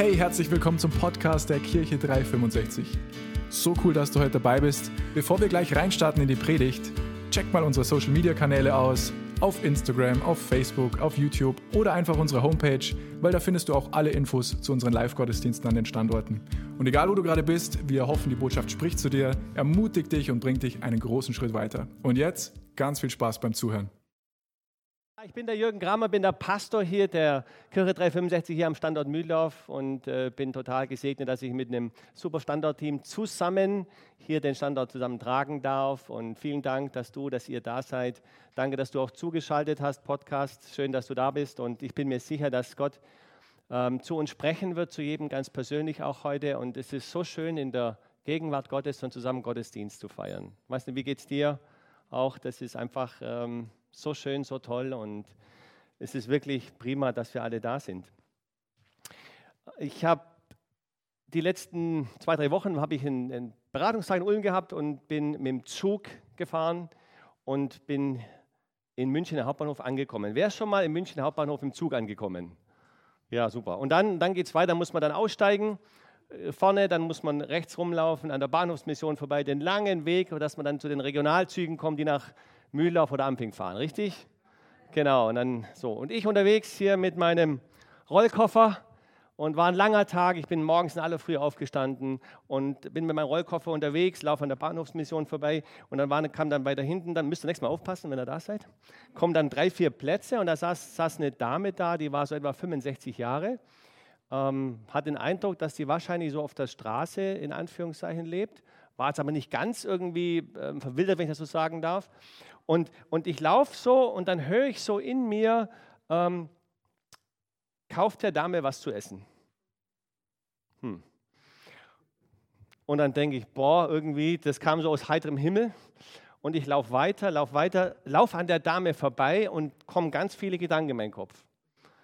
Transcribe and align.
Hey, 0.00 0.16
herzlich 0.16 0.50
willkommen 0.50 0.78
zum 0.78 0.90
Podcast 0.90 1.50
der 1.50 1.58
Kirche 1.58 1.98
365. 1.98 2.96
So 3.50 3.74
cool, 3.84 3.92
dass 3.92 4.10
du 4.10 4.18
heute 4.18 4.30
dabei 4.30 4.58
bist. 4.58 4.90
Bevor 5.12 5.38
wir 5.42 5.48
gleich 5.48 5.76
reinstarten 5.76 6.22
in 6.22 6.26
die 6.26 6.36
Predigt, 6.36 6.90
check 7.30 7.52
mal 7.52 7.62
unsere 7.62 7.84
Social 7.84 8.08
Media 8.08 8.32
Kanäle 8.32 8.74
aus. 8.74 9.12
Auf 9.40 9.62
Instagram, 9.62 10.22
auf 10.22 10.38
Facebook, 10.38 11.02
auf 11.02 11.18
YouTube 11.18 11.56
oder 11.74 11.92
einfach 11.92 12.16
unsere 12.16 12.42
Homepage, 12.42 12.96
weil 13.20 13.30
da 13.30 13.40
findest 13.40 13.68
du 13.68 13.74
auch 13.74 13.92
alle 13.92 14.08
Infos 14.08 14.58
zu 14.62 14.72
unseren 14.72 14.94
Live-Gottesdiensten 14.94 15.68
an 15.68 15.74
den 15.74 15.84
Standorten. 15.84 16.40
Und 16.78 16.86
egal 16.86 17.10
wo 17.10 17.14
du 17.14 17.22
gerade 17.22 17.42
bist, 17.42 17.86
wir 17.86 18.06
hoffen, 18.06 18.30
die 18.30 18.36
Botschaft 18.36 18.70
spricht 18.70 18.98
zu 18.98 19.10
dir, 19.10 19.32
ermutigt 19.52 20.10
dich 20.12 20.30
und 20.30 20.40
bringt 20.40 20.62
dich 20.62 20.82
einen 20.82 20.98
großen 20.98 21.34
Schritt 21.34 21.52
weiter. 21.52 21.88
Und 22.02 22.16
jetzt 22.16 22.54
ganz 22.74 23.00
viel 23.00 23.10
Spaß 23.10 23.38
beim 23.40 23.52
Zuhören. 23.52 23.90
Ich 25.22 25.34
bin 25.34 25.44
der 25.44 25.56
Jürgen 25.56 25.78
Kramer, 25.78 26.08
bin 26.08 26.22
der 26.22 26.32
Pastor 26.32 26.82
hier 26.82 27.06
der 27.06 27.44
Kirche 27.70 27.92
365 27.92 28.56
hier 28.56 28.66
am 28.66 28.74
Standort 28.74 29.06
Mühldorf 29.06 29.68
und 29.68 30.08
äh, 30.08 30.30
bin 30.34 30.50
total 30.50 30.86
gesegnet, 30.86 31.28
dass 31.28 31.42
ich 31.42 31.52
mit 31.52 31.68
einem 31.68 31.92
super 32.14 32.40
Standortteam 32.40 33.02
zusammen 33.02 33.86
hier 34.16 34.40
den 34.40 34.54
Standort 34.54 34.90
zusammen 34.90 35.18
tragen 35.18 35.60
darf. 35.60 36.08
Und 36.08 36.38
vielen 36.38 36.62
Dank, 36.62 36.94
dass 36.94 37.12
du, 37.12 37.28
dass 37.28 37.50
ihr 37.50 37.60
da 37.60 37.82
seid. 37.82 38.22
Danke, 38.54 38.78
dass 38.78 38.92
du 38.92 39.00
auch 39.00 39.10
zugeschaltet 39.10 39.82
hast, 39.82 40.04
Podcast. 40.04 40.74
Schön, 40.74 40.90
dass 40.90 41.08
du 41.08 41.14
da 41.14 41.30
bist. 41.32 41.60
Und 41.60 41.82
ich 41.82 41.94
bin 41.94 42.08
mir 42.08 42.20
sicher, 42.20 42.48
dass 42.50 42.74
Gott 42.74 42.98
ähm, 43.70 44.00
zu 44.02 44.16
uns 44.16 44.30
sprechen 44.30 44.74
wird, 44.74 44.90
zu 44.90 45.02
jedem 45.02 45.28
ganz 45.28 45.50
persönlich 45.50 46.02
auch 46.02 46.24
heute. 46.24 46.58
Und 46.58 46.78
es 46.78 46.94
ist 46.94 47.10
so 47.10 47.24
schön, 47.24 47.58
in 47.58 47.72
der 47.72 47.98
Gegenwart 48.24 48.70
Gottes 48.70 49.02
und 49.02 49.12
zusammen 49.12 49.42
Gottesdienst 49.42 50.00
zu 50.00 50.08
feiern. 50.08 50.52
Weißt 50.68 50.88
du, 50.88 50.94
wie 50.94 51.04
geht 51.04 51.18
es 51.18 51.26
dir? 51.26 51.58
Auch 52.08 52.38
das 52.38 52.62
ist 52.62 52.74
einfach. 52.74 53.20
Ähm, 53.20 53.68
so 53.90 54.14
schön, 54.14 54.44
so 54.44 54.58
toll 54.58 54.92
und 54.92 55.26
es 55.98 56.14
ist 56.14 56.28
wirklich 56.28 56.76
prima, 56.78 57.12
dass 57.12 57.34
wir 57.34 57.42
alle 57.42 57.60
da 57.60 57.80
sind. 57.80 58.10
Ich 59.78 60.04
habe 60.04 60.24
die 61.28 61.40
letzten 61.40 62.08
zwei, 62.18 62.36
drei 62.36 62.50
Wochen 62.50 62.80
habe 62.80 62.94
ich 62.94 63.06
einen, 63.06 63.54
Beratungstag 63.72 64.16
in 64.16 64.22
Ulm 64.24 64.42
gehabt 64.42 64.72
und 64.72 65.06
bin 65.06 65.30
mit 65.30 65.46
dem 65.46 65.64
Zug 65.64 66.08
gefahren 66.34 66.90
und 67.44 67.86
bin 67.86 68.20
in 68.96 69.10
München 69.10 69.44
Hauptbahnhof 69.44 69.80
angekommen. 69.80 70.34
Wer 70.34 70.48
ist 70.48 70.56
schon 70.56 70.68
mal 70.68 70.84
in 70.84 70.90
München 70.90 71.22
Hauptbahnhof 71.22 71.62
im 71.62 71.72
Zug 71.72 71.94
angekommen? 71.94 72.56
Ja, 73.30 73.48
super. 73.48 73.78
Und 73.78 73.90
dann, 73.90 74.18
dann 74.18 74.34
geht 74.34 74.46
es 74.46 74.54
weiter, 74.56 74.74
muss 74.74 74.92
man 74.92 75.00
dann 75.00 75.12
aussteigen 75.12 75.78
äh, 76.30 76.50
vorne, 76.50 76.88
dann 76.88 77.02
muss 77.02 77.22
man 77.22 77.40
rechts 77.40 77.78
rumlaufen, 77.78 78.32
an 78.32 78.40
der 78.40 78.48
Bahnhofsmission 78.48 79.16
vorbei, 79.16 79.44
den 79.44 79.60
langen 79.60 80.04
Weg, 80.04 80.30
dass 80.30 80.56
man 80.56 80.64
dann 80.64 80.80
zu 80.80 80.88
den 80.88 80.98
Regionalzügen 80.98 81.76
kommt, 81.76 82.00
die 82.00 82.04
nach 82.04 82.32
Mühldorf 82.72 83.12
oder 83.12 83.24
Amping 83.24 83.52
fahren, 83.52 83.76
richtig? 83.76 84.26
Genau, 84.92 85.28
und 85.28 85.36
dann 85.36 85.66
so. 85.74 85.92
Und 85.92 86.10
ich 86.10 86.26
unterwegs 86.26 86.76
hier 86.76 86.96
mit 86.96 87.16
meinem 87.16 87.60
Rollkoffer 88.08 88.78
und 89.40 89.56
war 89.56 89.68
ein 89.68 89.74
langer 89.74 90.04
Tag. 90.04 90.36
Ich 90.36 90.48
bin 90.48 90.62
morgens 90.62 90.96
in 90.96 91.00
aller 91.00 91.18
Früh 91.18 91.38
aufgestanden 91.38 92.20
und 92.46 92.92
bin 92.92 93.06
mit 93.06 93.16
meinem 93.16 93.26
Rollkoffer 93.26 93.70
unterwegs, 93.70 94.22
laufe 94.22 94.42
an 94.42 94.50
der 94.50 94.56
Bahnhofsmission 94.56 95.26
vorbei 95.26 95.62
und 95.88 95.96
dann 95.96 96.10
war, 96.10 96.28
kam 96.28 96.50
dann 96.50 96.66
weiter 96.66 96.82
hinten, 96.82 97.14
dann 97.14 97.26
müsst 97.26 97.44
ihr 97.44 97.46
nächstes 97.46 97.62
Mal 97.62 97.68
aufpassen, 97.68 98.10
wenn 98.10 98.18
ihr 98.18 98.26
da 98.26 98.38
seid, 98.38 98.68
kommen 99.14 99.32
dann 99.32 99.48
drei, 99.48 99.70
vier 99.70 99.88
Plätze 99.88 100.40
und 100.40 100.46
da 100.46 100.56
saß, 100.56 100.94
saß 100.94 101.16
eine 101.16 101.32
Dame 101.32 101.72
da, 101.72 101.96
die 101.96 102.12
war 102.12 102.26
so 102.26 102.34
etwa 102.34 102.52
65 102.52 103.16
Jahre, 103.16 103.58
ähm, 104.30 104.80
hat 104.90 105.06
den 105.06 105.16
Eindruck, 105.16 105.58
dass 105.58 105.74
sie 105.74 105.88
wahrscheinlich 105.88 106.32
so 106.32 106.42
auf 106.42 106.52
der 106.52 106.66
Straße 106.66 107.22
in 107.22 107.52
Anführungszeichen 107.52 108.26
lebt, 108.26 108.62
war 108.98 109.08
jetzt 109.08 109.20
aber 109.20 109.32
nicht 109.32 109.50
ganz 109.50 109.86
irgendwie 109.86 110.38
äh, 110.38 110.78
verwildert, 110.78 111.18
wenn 111.18 111.24
ich 111.24 111.30
das 111.30 111.38
so 111.38 111.46
sagen 111.46 111.80
darf. 111.80 112.10
Und, 112.70 112.92
und 113.08 113.26
ich 113.26 113.40
laufe 113.40 113.76
so 113.76 114.04
und 114.04 114.28
dann 114.28 114.46
höre 114.46 114.66
ich 114.66 114.80
so 114.80 115.00
in 115.00 115.28
mir, 115.28 115.68
ähm, 116.08 116.48
kauft 117.88 118.22
der 118.22 118.30
Dame 118.30 118.62
was 118.62 118.80
zu 118.80 118.92
essen. 118.92 119.26
Hm. 120.78 121.02
Und 122.86 122.98
dann 122.98 123.12
denke 123.12 123.36
ich, 123.36 123.48
boah, 123.48 123.88
irgendwie, 123.88 124.38
das 124.38 124.60
kam 124.60 124.82
so 124.82 124.90
aus 124.90 125.08
heiterem 125.08 125.36
Himmel. 125.36 125.74
Und 126.42 126.54
ich 126.54 126.64
laufe 126.64 126.92
weiter, 126.92 127.32
laufe 127.32 127.54
weiter, 127.54 127.96
laufe 128.04 128.38
an 128.38 128.46
der 128.46 128.60
Dame 128.60 128.94
vorbei 128.94 129.50
und 129.50 129.88
kommen 129.88 130.12
ganz 130.12 130.36
viele 130.36 130.56
Gedanken 130.56 130.90
in 130.90 130.96
meinen 130.96 131.10
Kopf. 131.10 131.44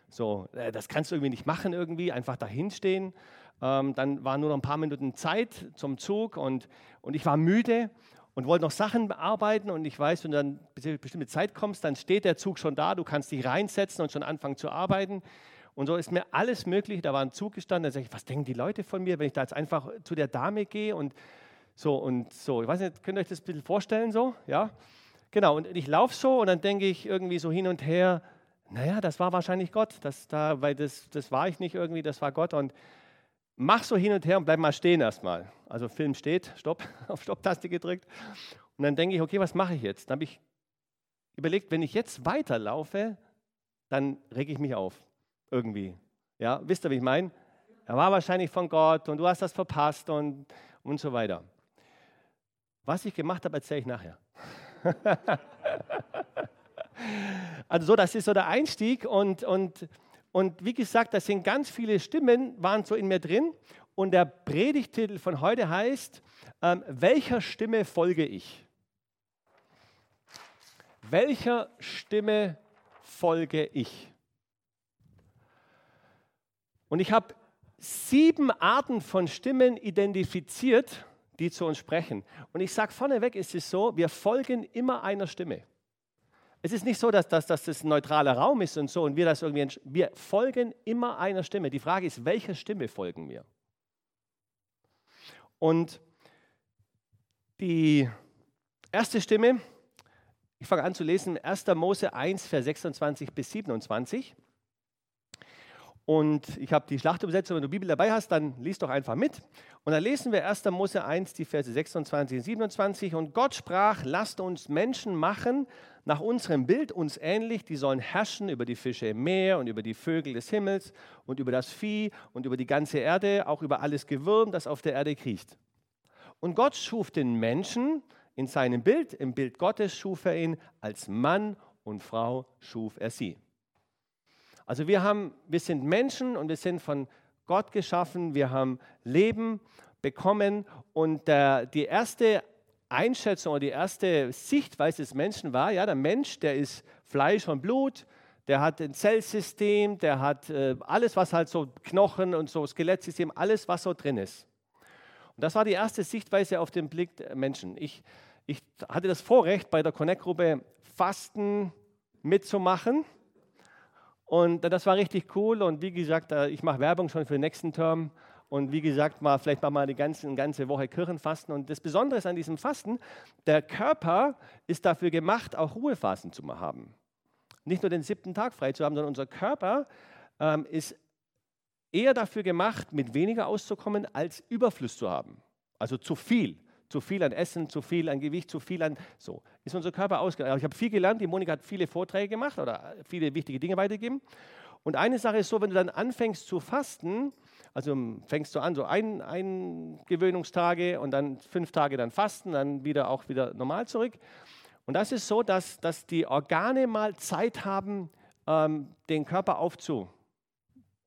So, 0.09 0.49
äh, 0.53 0.73
das 0.73 0.89
kannst 0.89 1.13
du 1.13 1.15
irgendwie 1.15 1.31
nicht 1.31 1.47
machen, 1.47 1.75
irgendwie, 1.75 2.11
einfach 2.11 2.37
dahinstehen. 2.37 3.15
Ähm, 3.63 3.95
dann 3.95 4.25
waren 4.25 4.41
nur 4.41 4.51
noch 4.51 4.57
ein 4.57 4.63
paar 4.63 4.79
Minuten 4.79 5.15
Zeit 5.15 5.71
zum 5.77 5.97
Zug 5.97 6.37
und, 6.37 6.69
und 7.03 7.15
ich 7.15 7.25
war 7.25 7.37
müde 7.37 7.89
und 8.37 8.47
wollte 8.47 8.67
noch 8.67 8.71
Sachen 8.71 9.09
bearbeiten 9.09 9.71
und 9.71 9.87
ich 9.87 9.99
weiß, 9.99 10.23
wenn 10.23 10.31
du 10.31 10.37
dann 10.37 10.61
eine 10.85 10.99
bestimmte 10.99 11.27
Zeit 11.27 11.55
kommst, 11.55 11.83
dann 11.85 11.97
steht 11.97 12.27
der 12.27 12.37
Zug 12.37 12.59
schon 12.59 12.75
da, 12.75 12.95
du 12.95 13.03
kannst 13.03 13.33
dich 13.33 13.47
reinsetzen 13.47 14.03
und 14.03 14.13
schon 14.13 14.23
anfangen 14.23 14.57
zu 14.57 14.69
arbeiten. 14.69 15.23
Und 15.75 15.87
so 15.87 15.97
ist 15.97 16.13
mir 16.13 16.25
alles 16.33 16.67
möglich. 16.67 17.01
Da 17.01 17.15
war 17.15 17.23
ein 17.23 17.33
Zug 17.33 17.55
gestanden, 17.55 17.85
da 17.85 17.91
sage 17.91 18.05
ich, 18.05 18.13
was 18.13 18.27
denken 18.27 18.45
die 18.45 18.53
Leute 18.53 18.85
von 18.85 19.03
mir, 19.03 19.19
wenn 19.19 19.27
ich 19.27 19.33
da 19.33 19.41
jetzt 19.41 19.55
einfach 19.55 19.89
zu 20.05 20.15
der 20.15 20.29
Dame 20.29 20.67
gehe 20.67 20.95
und 20.95 21.15
so 21.75 21.97
und 21.97 22.31
so. 22.31 22.61
Ich 22.61 22.69
weiß 22.69 22.81
nicht, 22.81 23.03
könnt 23.03 23.17
ihr 23.17 23.23
euch 23.23 23.29
das 23.29 23.41
ein 23.41 23.45
bisschen 23.45 23.63
vorstellen 23.63 24.13
so? 24.13 24.35
Ja? 24.47 24.69
Genau, 25.31 25.57
und 25.57 25.67
ich 25.75 25.87
laufe 25.87 26.15
so 26.15 26.41
und 26.41 26.47
dann 26.47 26.61
denke 26.61 26.85
ich 26.85 27.07
irgendwie 27.07 27.39
so 27.39 27.51
hin 27.51 27.67
und 27.67 27.87
her, 27.87 28.21
naja, 28.69 29.01
das 29.01 29.19
war 29.19 29.33
wahrscheinlich 29.33 29.73
Gott, 29.73 29.95
das 30.03 30.29
da, 30.29 30.61
weil 30.61 30.75
das, 30.75 31.09
das 31.09 31.33
war 31.33 31.49
ich 31.49 31.59
nicht 31.59 31.75
irgendwie, 31.75 32.03
das 32.03 32.21
war 32.21 32.33
Gott. 32.33 32.53
Und 32.53 32.75
mach 33.57 33.83
so 33.83 33.97
hin 33.97 34.13
und 34.13 34.25
her 34.25 34.39
und 34.39 34.45
bleib 34.45 34.59
mal 34.59 34.73
stehen 34.73 35.01
erstmal. 35.01 35.51
Also 35.69 35.89
Film 35.89 36.15
steht, 36.15 36.53
Stopp, 36.57 36.83
auf 37.09 37.23
Stopptaste 37.23 37.69
gedrückt. 37.69 38.07
Und 38.77 38.85
dann 38.85 38.95
denke 38.95 39.17
ich, 39.17 39.23
okay, 39.23 39.41
was 39.41 39.55
mache 39.55 39.75
ich 39.75 39.83
jetzt? 39.83 40.11
Dann 40.11 40.17
habe 40.17 40.25
ich 40.25 40.41
überlegt, 41.35 41.71
wenn 41.71 41.83
ich 41.83 41.95
jetzt 41.95 42.25
weiterlaufe, 42.25 43.17
dann 43.89 44.19
reg 44.33 44.49
ich 44.49 44.59
mich 44.59 44.75
auf. 44.75 45.03
Irgendwie. 45.51 45.97
Ja, 46.39 46.61
wisst 46.65 46.85
ihr, 46.85 46.91
wie 46.91 46.97
ich 46.97 47.03
meine? 47.03 47.31
Er 47.87 47.97
war 47.97 48.11
wahrscheinlich 48.11 48.51
von 48.51 48.69
Gott 48.69 49.09
und 49.09 49.19
du 49.19 49.27
hast 49.27 49.43
das 49.43 49.53
verpasst 49.53 50.11
und, 50.11 50.47
und 50.83 50.99
so 50.99 51.13
weiter. 51.13 51.45
Was 52.85 53.05
ich 53.05 53.15
gemacht 53.15 53.45
habe, 53.45 53.57
erzähle 53.57 53.81
ich 53.81 53.87
nachher. 53.87 54.19
also 57.69 57.87
so, 57.87 57.97
das 57.97 58.15
ist 58.15 58.25
so 58.25 58.33
der 58.33 58.49
Einstieg 58.49 59.05
und, 59.05 59.45
und 59.45 59.89
und 60.33 60.65
wie 60.65 60.75
gesagt, 60.75 61.15
da 61.15 61.21
sind 61.21 61.43
ganz 61.43 61.71
viele 61.71 61.99
Stimmen, 61.99 62.55
waren 62.63 62.85
so 62.85 62.95
in 62.95 63.09
mir 63.09 63.19
drin. 63.19 63.53
Und 63.95 64.11
der 64.11 64.27
Predigtitel 64.27 65.19
von 65.19 65.41
heute 65.41 65.69
heißt, 65.69 66.23
ähm, 66.61 66.85
welcher 66.87 67.41
Stimme 67.41 67.85
folge 67.87 68.27
ich? 68.27 68.67
Welcher 71.09 71.71
Stimme 71.79 72.59
folge 73.03 73.65
ich? 73.73 74.13
Und 76.89 77.01
ich 77.01 77.13
habe 77.13 77.35
sieben 77.79 78.51
Arten 78.51 79.01
von 79.01 79.29
Stimmen 79.29 79.77
identifiziert, 79.77 81.07
die 81.39 81.51
zu 81.51 81.65
uns 81.65 81.79
sprechen. 81.79 82.25
Und 82.53 82.61
ich 82.61 82.73
sage 82.73 82.93
vorneweg, 82.93 83.35
ist 83.35 83.55
es 83.55 83.71
so, 83.71 83.97
wir 83.97 84.09
folgen 84.09 84.65
immer 84.65 85.03
einer 85.03 85.27
Stimme. 85.27 85.63
Es 86.67 86.73
ist 86.73 86.85
nicht 86.85 86.99
so, 86.99 87.13
dass, 87.13 87.29
dass, 87.29 87.47
dass 87.47 87.63
das 87.63 87.85
ein 87.85 87.89
neutraler 87.91 88.33
Raum 88.33 88.61
ist 88.61 88.77
und 88.77 88.91
so 88.91 89.05
und 89.05 89.15
wir 89.15 89.25
das 89.25 89.41
irgendwie. 89.41 89.69
Wir 89.85 90.11
folgen 90.15 90.75
immer 90.85 91.17
einer 91.17 91.45
Stimme. 91.45 91.71
Die 91.71 91.79
Frage 91.79 92.09
ist, 92.09 92.25
welcher 92.25 92.57
Stimme 92.57 92.89
folgen 92.89 93.29
wir? 93.29 93.45
Und 95.61 96.01
die 97.61 98.11
erste 98.91 99.21
Stimme, 99.21 99.61
ich 100.59 100.67
fange 100.67 100.83
an 100.83 100.93
zu 100.93 101.05
lesen, 101.05 101.39
1. 101.39 101.69
Mose 101.77 102.13
1, 102.13 102.49
Vers 102.49 102.65
26 102.65 103.33
bis 103.33 103.53
27. 103.53 104.35
Und 106.07 106.57
ich 106.59 106.73
habe 106.73 106.87
die 106.89 107.01
Schlachtübersetzung, 107.01 107.57
wenn 107.57 107.63
du 107.63 107.69
Bibel 107.69 107.89
dabei 107.89 108.13
hast, 108.13 108.29
dann 108.29 108.55
liest 108.61 108.81
doch 108.81 108.91
einfach 108.91 109.17
mit. 109.17 109.43
Und 109.83 109.93
dann 109.93 110.03
lesen 110.03 110.31
wir 110.31 110.49
1. 110.49 110.65
Mose 110.67 111.05
1, 111.05 111.35
die 111.35 111.45
Verse 111.45 111.71
26 111.71 112.39
und 112.39 112.45
27. 112.45 113.15
Und 113.17 113.35
Gott 113.35 113.57
sprach, 113.57 114.05
lasst 114.05 114.41
uns 114.41 114.69
Menschen 114.69 115.17
machen, 115.17 115.67
nach 116.05 116.21
unserem 116.21 116.65
Bild 116.65 116.93
uns 116.93 117.19
ähnlich, 117.21 117.65
die 117.65 117.75
sollen 117.75 117.99
herrschen 117.99 118.49
über 118.49 118.65
die 118.65 118.77
Fische 118.77 119.09
im 119.09 119.25
Meer 119.25 119.59
und 119.59 119.67
über 119.67 119.83
die 119.83 119.95
Vögel 119.95 120.35
des 120.35 120.49
Himmels 120.49 120.93
und 121.27 121.41
über 121.41 121.51
das 121.51 121.73
Vieh 121.73 122.13
und 122.33 122.47
über 122.47 122.57
die 122.57 122.67
ganze 122.67 122.99
Erde, 122.99 123.49
auch 123.49 123.61
über 123.61 123.81
alles 123.81 124.07
Gewürm, 124.07 124.53
das 124.53 124.69
auf 124.69 124.83
der 124.83 124.93
Erde 124.93 125.17
kriecht. 125.17 125.59
Und 126.39 126.55
Gott 126.55 126.77
schuf 126.77 127.11
den 127.11 127.35
Menschen 127.35 128.05
in 128.37 128.47
seinem 128.47 128.85
Bild, 128.85 129.13
im 129.13 129.35
Bild 129.35 129.59
Gottes 129.59 129.97
schuf 129.97 130.25
er 130.25 130.37
ihn, 130.37 130.57
als 130.81 131.09
Mann 131.09 131.57
und 131.83 132.05
Frau 132.05 132.47
schuf 132.61 132.95
er 133.01 133.11
sie. 133.11 133.37
Also 134.67 134.89
wir, 134.89 135.03
haben, 135.03 135.33
wir 135.47 135.61
sind 135.61 135.85
Menschen 135.85 136.37
und 136.37 136.49
wir 136.49 136.57
sind 136.57 136.83
von 136.83 137.07
Gott 137.47 137.71
geschaffen, 137.71 138.35
wir 138.35 138.51
haben 138.51 138.81
Leben 139.05 139.61
bekommen 140.03 140.67
und 140.93 141.29
der, 141.29 141.67
die 141.67 141.85
erste 141.85 142.43
Einschätzung 142.89 143.53
oder 143.53 143.61
die 143.61 143.69
erste 143.69 144.33
Sichtweise 144.33 145.03
des 145.03 145.15
Menschen 145.15 145.53
war, 145.53 145.71
ja, 145.71 145.87
der 145.87 145.95
Mensch, 145.95 146.41
der 146.41 146.57
ist 146.57 146.85
Fleisch 147.05 147.47
und 147.49 147.61
Blut, 147.61 148.07
der 148.49 148.61
hat 148.61 148.81
ein 148.81 148.95
Zellsystem, 148.95 149.99
der 149.99 150.21
hat 150.21 150.51
äh, 150.51 150.77
alles, 150.81 151.17
was 151.17 151.33
halt 151.33 151.49
so 151.49 151.69
Knochen 151.85 152.35
und 152.35 152.51
so 152.51 152.67
Skelettsystem, 152.67 153.33
alles, 153.35 153.69
was 153.69 153.85
so 153.85 153.95
drin 153.95 154.19
ist. 154.19 154.47
Und 155.37 155.43
das 155.43 155.55
war 155.55 155.65
die 155.65 155.73
erste 155.73 156.05
Sichtweise 156.05 156.61
auf 156.61 156.71
den 156.71 156.89
Blick 156.89 157.17
der 157.17 157.35
Menschen. 157.37 157.77
Ich, 157.77 158.03
ich 158.47 158.63
hatte 158.89 159.09
das 159.09 159.21
Vorrecht, 159.21 159.71
bei 159.71 159.83
der 159.83 159.93
Connect-Gruppe 159.93 160.65
Fasten 160.97 161.73
mitzumachen. 162.23 163.05
Und 164.27 164.63
das 164.63 164.85
war 164.87 164.97
richtig 164.97 165.35
cool. 165.37 165.63
Und 165.63 165.81
wie 165.81 165.93
gesagt, 165.93 166.33
äh, 166.33 166.49
ich 166.49 166.63
mache 166.63 166.81
Werbung 166.81 167.09
schon 167.09 167.25
für 167.25 167.35
den 167.35 167.41
nächsten 167.41 167.73
Term. 167.73 168.11
Und 168.49 168.71
wie 168.71 168.81
gesagt, 168.81 169.23
mal, 169.23 169.39
vielleicht 169.39 169.63
machen 169.63 169.75
wir 169.75 169.81
eine 169.81 169.95
ganze, 169.95 170.33
ganze 170.35 170.69
Woche 170.69 170.89
Kirchenfasten. 170.89 171.55
Und 171.55 171.71
das 171.71 171.81
Besondere 171.81 172.19
ist 172.19 172.27
an 172.27 172.37
diesem 172.37 172.59
Fasten, 172.59 172.99
der 173.47 173.63
Körper 173.63 174.37
ist 174.67 174.85
dafür 174.85 175.11
gemacht, 175.11 175.57
auch 175.57 175.75
Ruhephasen 175.75 176.33
zu 176.33 176.47
haben. 176.61 176.95
Nicht 177.65 177.83
nur 177.83 177.91
den 177.91 178.03
siebten 178.03 178.35
Tag 178.35 178.53
frei 178.53 178.73
zu 178.73 178.85
haben, 178.85 178.95
sondern 178.95 179.09
unser 179.09 179.27
Körper 179.27 179.87
ähm, 180.39 180.67
ist 180.71 180.97
eher 181.91 182.15
dafür 182.15 182.43
gemacht, 182.43 182.93
mit 182.93 183.15
weniger 183.15 183.47
auszukommen, 183.47 184.07
als 184.13 184.43
Überfluss 184.49 184.97
zu 184.97 185.09
haben. 185.09 185.41
Also 185.79 185.97
zu 185.97 186.15
viel. 186.15 186.59
Zu 186.89 187.01
viel 187.01 187.23
an 187.23 187.33
Essen, 187.33 187.69
zu 187.69 187.83
viel 187.83 188.09
an 188.09 188.21
Gewicht, 188.21 188.51
zu 188.51 188.61
viel 188.61 188.83
an. 188.83 188.97
So 189.19 189.43
ist 189.65 189.75
unser 189.75 189.93
Körper 189.93 190.21
ausgegangen. 190.21 190.57
Ich 190.59 190.65
habe 190.65 190.75
viel 190.75 190.91
gelernt. 190.91 191.21
Die 191.21 191.27
Monika 191.27 191.53
hat 191.53 191.63
viele 191.63 191.87
Vorträge 191.87 192.29
gemacht 192.29 192.59
oder 192.59 192.95
viele 193.09 193.35
wichtige 193.35 193.59
Dinge 193.59 193.77
weitergegeben. 193.77 194.21
Und 194.85 194.95
eine 194.95 195.19
Sache 195.19 195.39
ist 195.39 195.49
so, 195.49 195.61
wenn 195.61 195.71
du 195.71 195.75
dann 195.75 195.89
anfängst 195.89 196.47
zu 196.47 196.61
fasten, 196.61 197.33
also 197.75 197.97
fängst 198.27 198.55
du 198.55 198.61
an, 198.61 198.75
so 198.75 198.85
ein, 198.85 199.21
ein 199.21 199.99
Gewöhnungstage 200.07 201.01
und 201.01 201.11
dann 201.11 201.39
fünf 201.39 201.73
Tage 201.73 201.97
dann 201.97 202.13
fasten, 202.13 202.53
dann 202.53 202.85
wieder 202.85 203.11
auch 203.11 203.29
wieder 203.29 203.53
normal 203.55 203.89
zurück. 203.89 204.15
Und 204.87 204.95
das 204.95 205.11
ist 205.11 205.27
so, 205.27 205.43
dass, 205.43 205.81
dass 205.81 206.07
die 206.07 206.27
Organe 206.27 206.87
mal 206.87 207.17
Zeit 207.17 207.65
haben, 207.65 208.09
ähm, 208.47 208.89
den 209.09 209.25
Körper 209.25 209.59
aufzu, 209.59 210.09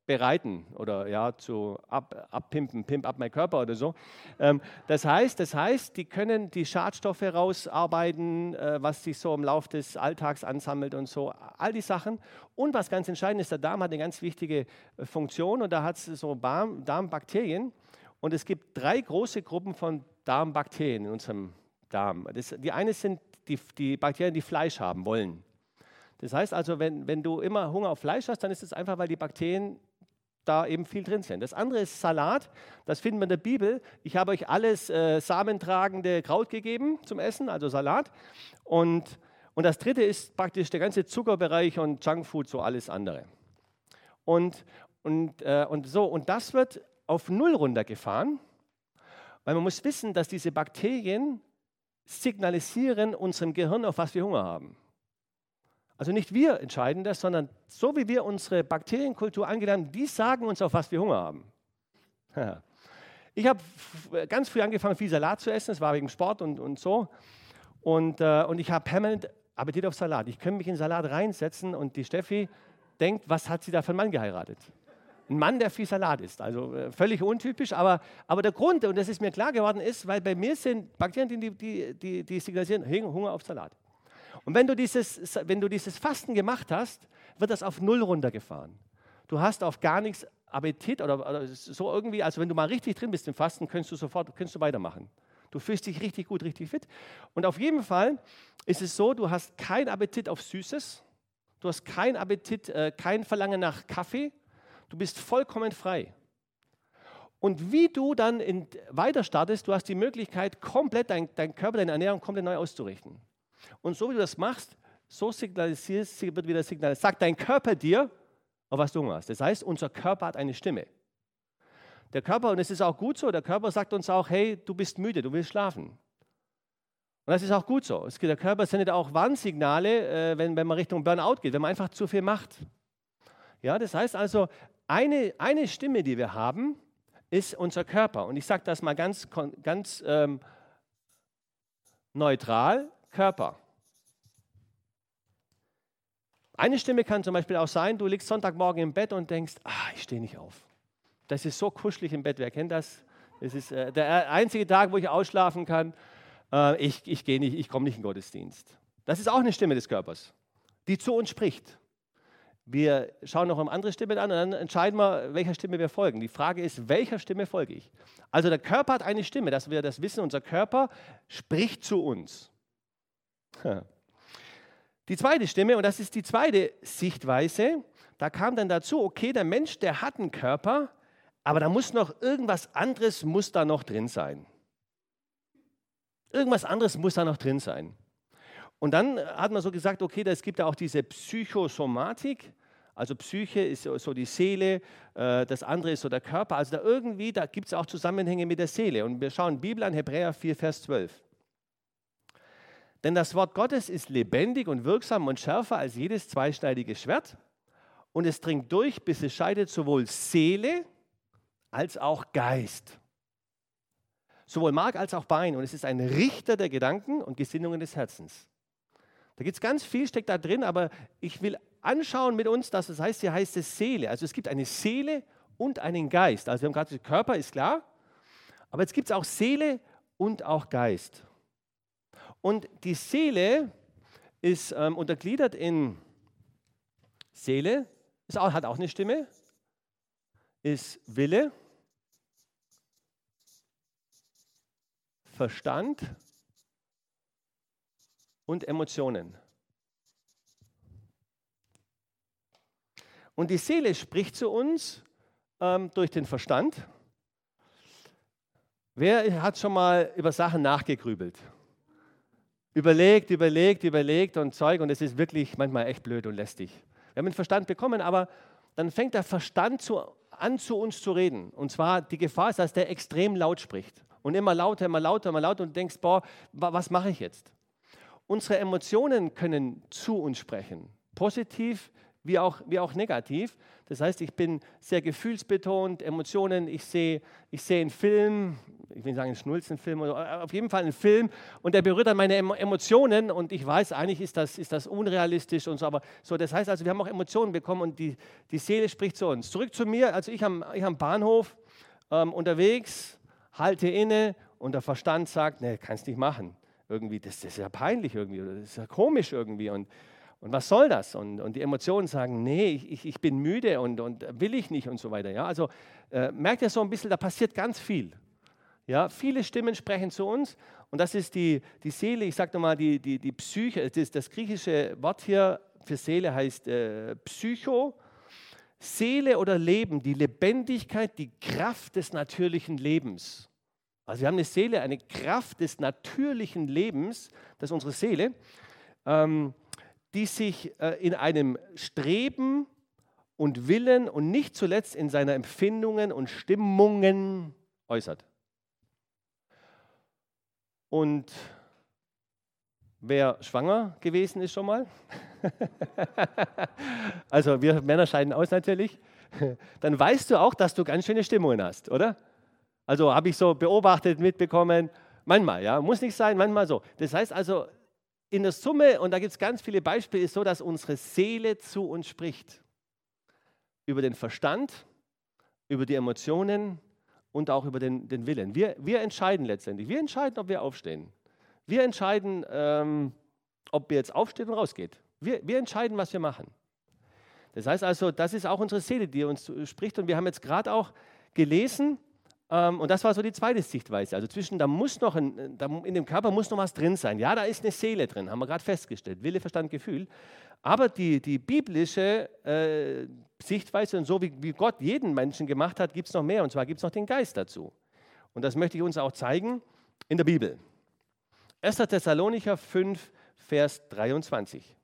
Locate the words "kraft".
331.41-331.97, 334.97-335.59